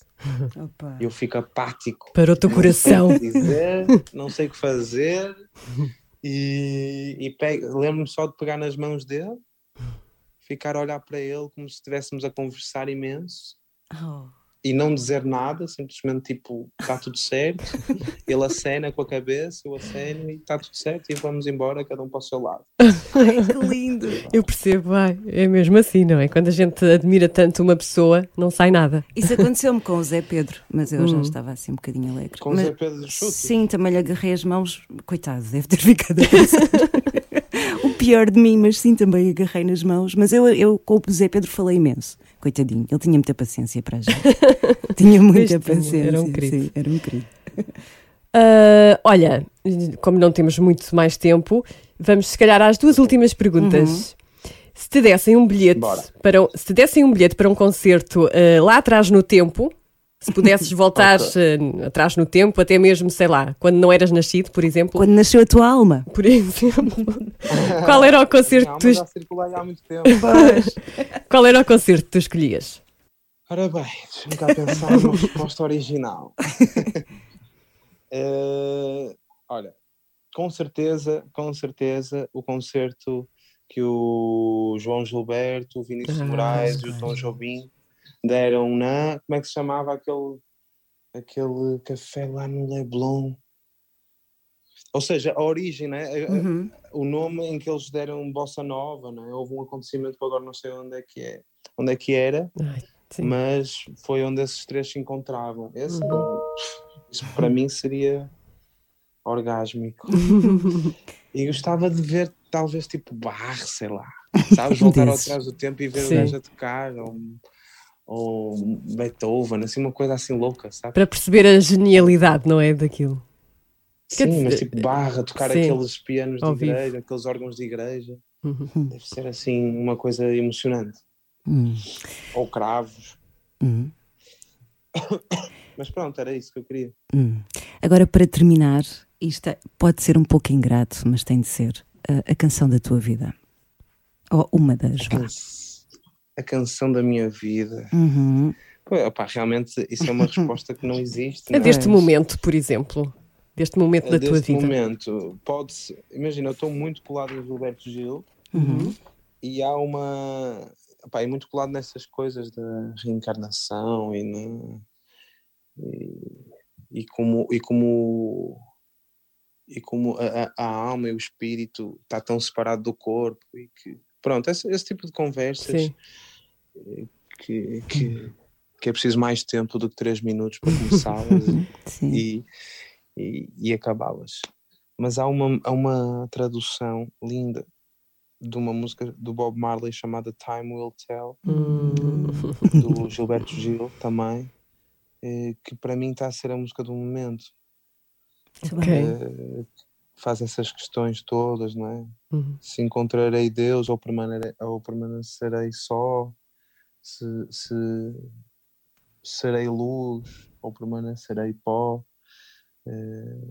[0.54, 0.98] Opa.
[1.00, 2.12] E eu fico apático.
[2.12, 3.08] Para o teu coração.
[3.08, 5.34] Não sei o que dizer, não sei o que fazer.
[6.22, 7.36] E, e
[7.74, 9.38] lembro-me só de pegar nas mãos dele,
[10.40, 13.58] ficar a olhar para ele como se estivéssemos a conversar imenso
[13.94, 14.30] Oh.
[14.64, 17.62] E não dizer nada, simplesmente tipo, está tudo certo.
[18.26, 22.02] Ele acena com a cabeça, eu aceno e está tudo certo e vamos embora, cada
[22.02, 22.64] um para o seu lado.
[22.80, 24.08] Ai, que lindo.
[24.32, 26.28] Eu percebo, ai, é mesmo assim, não é?
[26.28, 29.04] Quando a gente admira tanto uma pessoa, não sai nada.
[29.14, 31.20] Isso aconteceu-me com o Zé Pedro, mas eu já Hum.
[31.22, 32.38] estava assim um bocadinho alegre.
[32.40, 33.32] Com o Zé Pedro Chuto.
[33.32, 34.82] Sim, também lhe agarrei as mãos.
[35.06, 36.60] Coitado, deve ter ficado a pensar.
[37.84, 40.14] o pior de mim, mas sim, também agarrei nas mãos.
[40.14, 42.16] Mas eu, eu com o Zé Pedro falei imenso.
[42.40, 44.20] Coitadinho, ele tinha muita paciência para a gente.
[44.96, 46.08] tinha muita Pois tinha, paciência.
[46.08, 46.56] era um querido.
[46.64, 47.26] sim, era um querido.
[48.32, 49.46] Ah, olha,
[50.00, 51.64] como não temos muito mais tempo,
[51.98, 54.16] vamos se calhar às duas últimas perguntas.
[54.74, 56.04] Se te dessem um bilhete Bora.
[56.22, 59.72] para um- se te dessem um bilhete para um concerto ah, lá atrás no tempo,
[60.20, 64.50] se pudesses voltar ah, atrás no tempo, até mesmo, sei lá, quando não eras nascido,
[64.50, 66.04] por exemplo, Quando nasceu a tua alma.
[66.14, 67.04] por exemplo,
[67.84, 70.08] qual era o concerto que tu, já circulei há muito tempo.
[71.28, 72.82] qual era o concerto que tu escolhias?
[73.50, 76.34] Ora bem, deixa-me cá pensar numa resposta original.
[78.10, 79.16] Eh,
[79.48, 79.74] olha,
[80.34, 83.28] com certeza, com certeza, o concerto
[83.68, 87.14] que o João Gilberto, o Vinícius Ah, Moraes e o Tom.
[87.14, 87.70] Jobim
[88.24, 89.20] deram na.
[89.26, 90.38] Como é que se chamava aquele,
[91.14, 93.34] aquele café lá no Leblon?
[94.92, 96.08] Ou seja, a origem, né?
[96.26, 96.70] Uhum.
[96.92, 99.22] o nome em que eles deram Bossa Nova, né?
[99.32, 101.42] houve um acontecimento que agora não sei onde é que é,
[101.76, 102.82] onde é que era, Ai,
[103.22, 105.70] mas foi onde esses três se encontravam.
[105.74, 106.40] Esse, Uhum.
[107.10, 108.30] isso para mim seria
[109.24, 110.08] orgásmico.
[111.34, 114.08] e gostava de ver talvez tipo bar, sei lá,
[114.56, 114.80] sabes?
[114.80, 115.26] Voltar Desses.
[115.26, 116.14] atrás do tempo e ver Sim.
[116.14, 117.14] o gajo a tocar, ou,
[118.08, 118.56] ou
[118.96, 120.94] Beethoven, assim, uma coisa assim louca, sabe?
[120.94, 122.72] Para perceber a genialidade, não é?
[122.72, 123.22] Daquilo.
[124.08, 126.64] Quer Sim, mas tipo barra, tocar sim, aqueles pianos de vivo.
[126.64, 128.16] igreja, aqueles órgãos de igreja.
[128.42, 128.86] Uhum.
[128.86, 130.98] Deve ser assim uma coisa emocionante.
[131.46, 131.74] Hum,
[132.34, 133.18] Ou cravos.
[133.62, 133.90] hum,
[135.76, 136.92] Mas pronto, era isso que eu queria.
[137.14, 137.40] hum.
[137.82, 138.82] Agora, para terminar,
[139.20, 142.78] isto é- pode ser um pouco ingrato, mas tem de ser a, a canção da
[142.78, 143.34] tua vida.
[144.30, 145.02] Ou uma das.
[145.12, 145.67] A,
[146.38, 147.88] a canção da minha vida.
[147.92, 148.54] Uhum.
[148.84, 151.52] Pô, opá, realmente isso é uma resposta que não existe.
[151.52, 153.12] É não deste momento, por exemplo.
[153.56, 154.62] Deste momento da tua Deste vida.
[154.62, 156.02] momento, pode-se.
[156.12, 158.24] Imagina, eu estou muito colado em Gilberto Gil
[158.54, 158.94] Uhum.
[159.42, 160.72] e há uma.
[161.04, 164.80] Opá, é muito colado nessas coisas da reencarnação e, na,
[165.78, 167.46] e, e como.
[167.50, 168.58] E como
[169.70, 173.68] e como a, a- a alma e o espírito está tão separado do corpo e
[173.82, 175.94] que pronto, esse, esse tipo de conversas Sim.
[177.38, 178.32] Que, que,
[178.80, 181.44] que é preciso mais tempo do que três minutos para começá-las
[182.02, 182.44] e,
[183.16, 184.40] e, e acabá-las.
[184.98, 187.66] Mas há uma, há uma tradução linda
[188.40, 192.26] de uma música do Bob Marley chamada Time Will Tell, Hum.
[192.72, 194.50] do Gilberto Gil também,
[195.22, 197.44] eh, que para mim está a ser a música do momento.
[198.72, 198.92] Ok.
[198.92, 199.64] Eh,
[200.16, 202.06] faz essas questões todas, não é?
[202.32, 202.56] Uhum.
[202.60, 206.32] Se encontrarei Deus ou permanecerei, ou permanecerei só,
[207.08, 208.14] se, se
[209.22, 212.02] serei luz ou permanecerei pó.
[212.86, 213.48] Eh,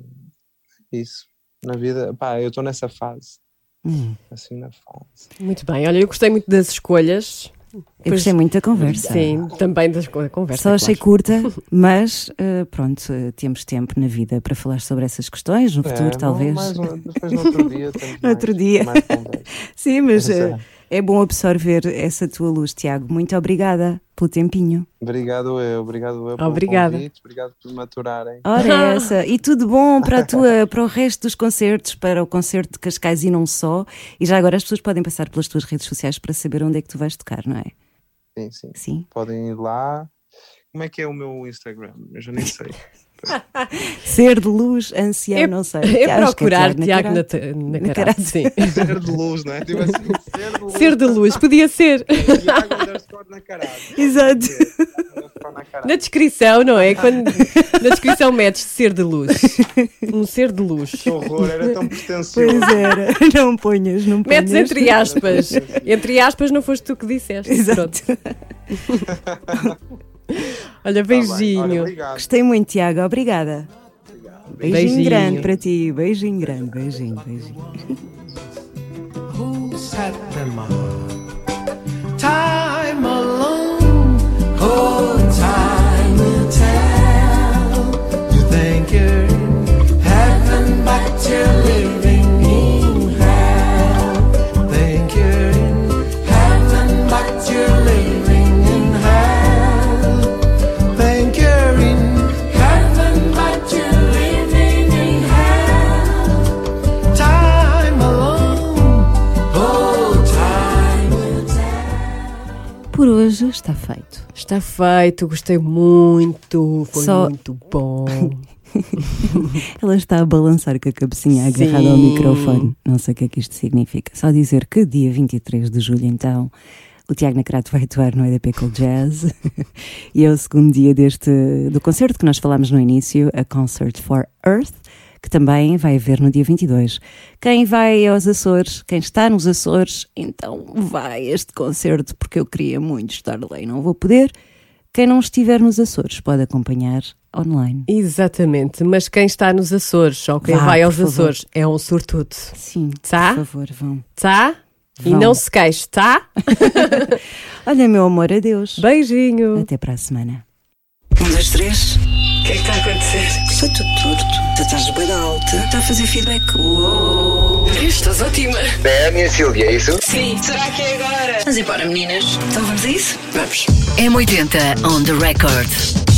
[0.92, 1.26] isso.
[1.66, 3.40] Na vida, pá, eu estou nessa fase.
[3.84, 4.16] Hum.
[4.32, 5.30] Assim na fase.
[5.40, 7.52] Muito bem, olha, eu gostei muito das escolhas.
[8.04, 9.12] Eu gostei muito da conversa.
[9.14, 10.64] Sim, também da conversa.
[10.64, 11.12] Só achei claro.
[11.12, 11.34] curta,
[11.70, 13.04] mas eh, pronto,
[13.36, 16.54] temos tempo na vida para falar sobre essas questões, no É, futuro, não, talvez.
[16.56, 18.84] mais um- depois no outro dia temos No outro mais- dia.
[18.84, 19.04] mais.
[19.76, 20.60] Sim, mas Pois eh, é.
[20.90, 23.12] É bom absorver essa tua luz, Tiago.
[23.12, 24.86] Muito obrigada pelo tempinho.
[25.00, 26.94] Obrigado eu, obrigado eu pelo Obrigada.
[26.98, 28.42] convite, obrigado por me aturarem.
[28.46, 29.26] Ora, essa.
[29.26, 32.80] E tudo bom para, a tua, para o resto dos concertos, para o concerto de
[32.80, 33.86] Cascais e não só.
[34.20, 36.82] E já agora as pessoas podem passar pelas tuas redes sociais para saber onde é
[36.82, 37.66] que tu vais tocar, não é?
[38.38, 38.72] Sim, sim.
[38.76, 39.06] Sim.
[39.10, 40.08] Podem ir lá.
[40.72, 41.94] Como é que é o meu Instagram?
[42.14, 42.68] Eu já nem sei.
[44.06, 45.82] Ser de luz, ancião, É- não sei.
[46.08, 48.22] É procurar Tiago Tiago na, Nacarato.
[48.22, 48.44] na, sim.
[48.74, 49.66] Ser de luz, não é?
[49.66, 49.92] Tipo assim,
[50.36, 50.74] ser de luz.
[50.74, 52.06] Ser de luz, podia ser.
[52.06, 53.42] Tiago underscore na.
[53.98, 54.48] Exato.
[55.86, 56.94] Na descrição, não é?
[56.94, 57.26] Quando,
[57.82, 59.58] na descrição metes ser de luz.
[60.14, 60.92] Um ser de luz.
[60.92, 62.34] Que horror, era tão pretencioso.
[62.34, 63.08] Pois era.
[63.34, 64.42] Não ponhas, não ponhas.
[64.50, 65.52] Metes entre aspas.
[65.86, 67.52] Entre aspas, não foste tu que disseste.
[67.52, 68.02] Exato.
[68.86, 70.17] Pronto.
[70.84, 71.20] Olha, Tá bem.
[71.28, 71.62] beijinho.
[71.64, 72.14] Olha, obrigado.
[72.14, 73.02] Gostei muito, Tiago.
[73.02, 73.68] Obrigada.
[74.58, 75.04] Beijinho, Beijinho.
[75.06, 75.92] grande para ti.
[75.92, 76.72] Beijinho grande.
[76.72, 77.66] Beijinho, beijinho.
[79.38, 80.70] Who set them up?
[82.18, 84.18] Time alone.
[84.60, 87.92] Oh, time will tell.
[88.34, 89.28] You think you're
[113.68, 114.28] está feito.
[114.34, 116.88] Está feito, gostei muito.
[116.92, 118.06] Foi Só- muito bom.
[119.82, 122.14] Ela está a balançar com a cabecinha agarrada ao Sim.
[122.14, 122.78] microfone.
[122.86, 124.12] Não sei o que é que isto significa.
[124.16, 126.52] Só dizer que dia 23 de julho, então,
[127.10, 129.34] o Tiago Nacrato vai atuar no EDP Cool Jazz.
[130.14, 131.30] e é o segundo dia deste,
[131.72, 134.74] do concerto que nós falámos no início, a Concert for Earth,
[135.22, 137.00] que também vai haver no dia 22.
[137.42, 142.46] Quem vai aos Açores, quem está nos Açores, então vai a este concerto, porque eu
[142.46, 144.32] queria muito estar lá e não vou poder.
[144.94, 147.04] Quem não estiver nos Açores pode acompanhar
[147.36, 147.84] online.
[147.88, 151.10] Exatamente, mas quem está nos Açores ou quem Vá, vai aos favor.
[151.10, 152.34] Açores é um sortudo.
[152.34, 153.36] Sim, Tá?
[153.36, 154.04] por favor, vão.
[154.16, 154.56] Tá?
[155.06, 155.20] E Vão.
[155.20, 156.28] não se queixe, tá?
[157.68, 158.80] Olha, meu amor, adeus.
[158.80, 159.60] Beijinho.
[159.60, 160.44] Até para a semana.
[161.22, 161.98] Um, dois, três.
[162.48, 163.44] O que é que está a acontecer?
[163.52, 164.26] Estou tudo torto.
[164.56, 165.58] Tu estás bem alta.
[165.66, 166.56] Está a fazer feedback.
[166.58, 167.70] Uou.
[167.86, 168.58] Estás ótima.
[168.86, 170.00] É a minha Silvia, é isso?
[170.02, 170.42] Sim.
[170.42, 171.40] Será que é agora?
[171.40, 172.40] Vamos embora, meninas.
[172.50, 173.20] Então vamos a isso?
[173.34, 173.66] Vamos.
[173.98, 176.17] M80 on the record.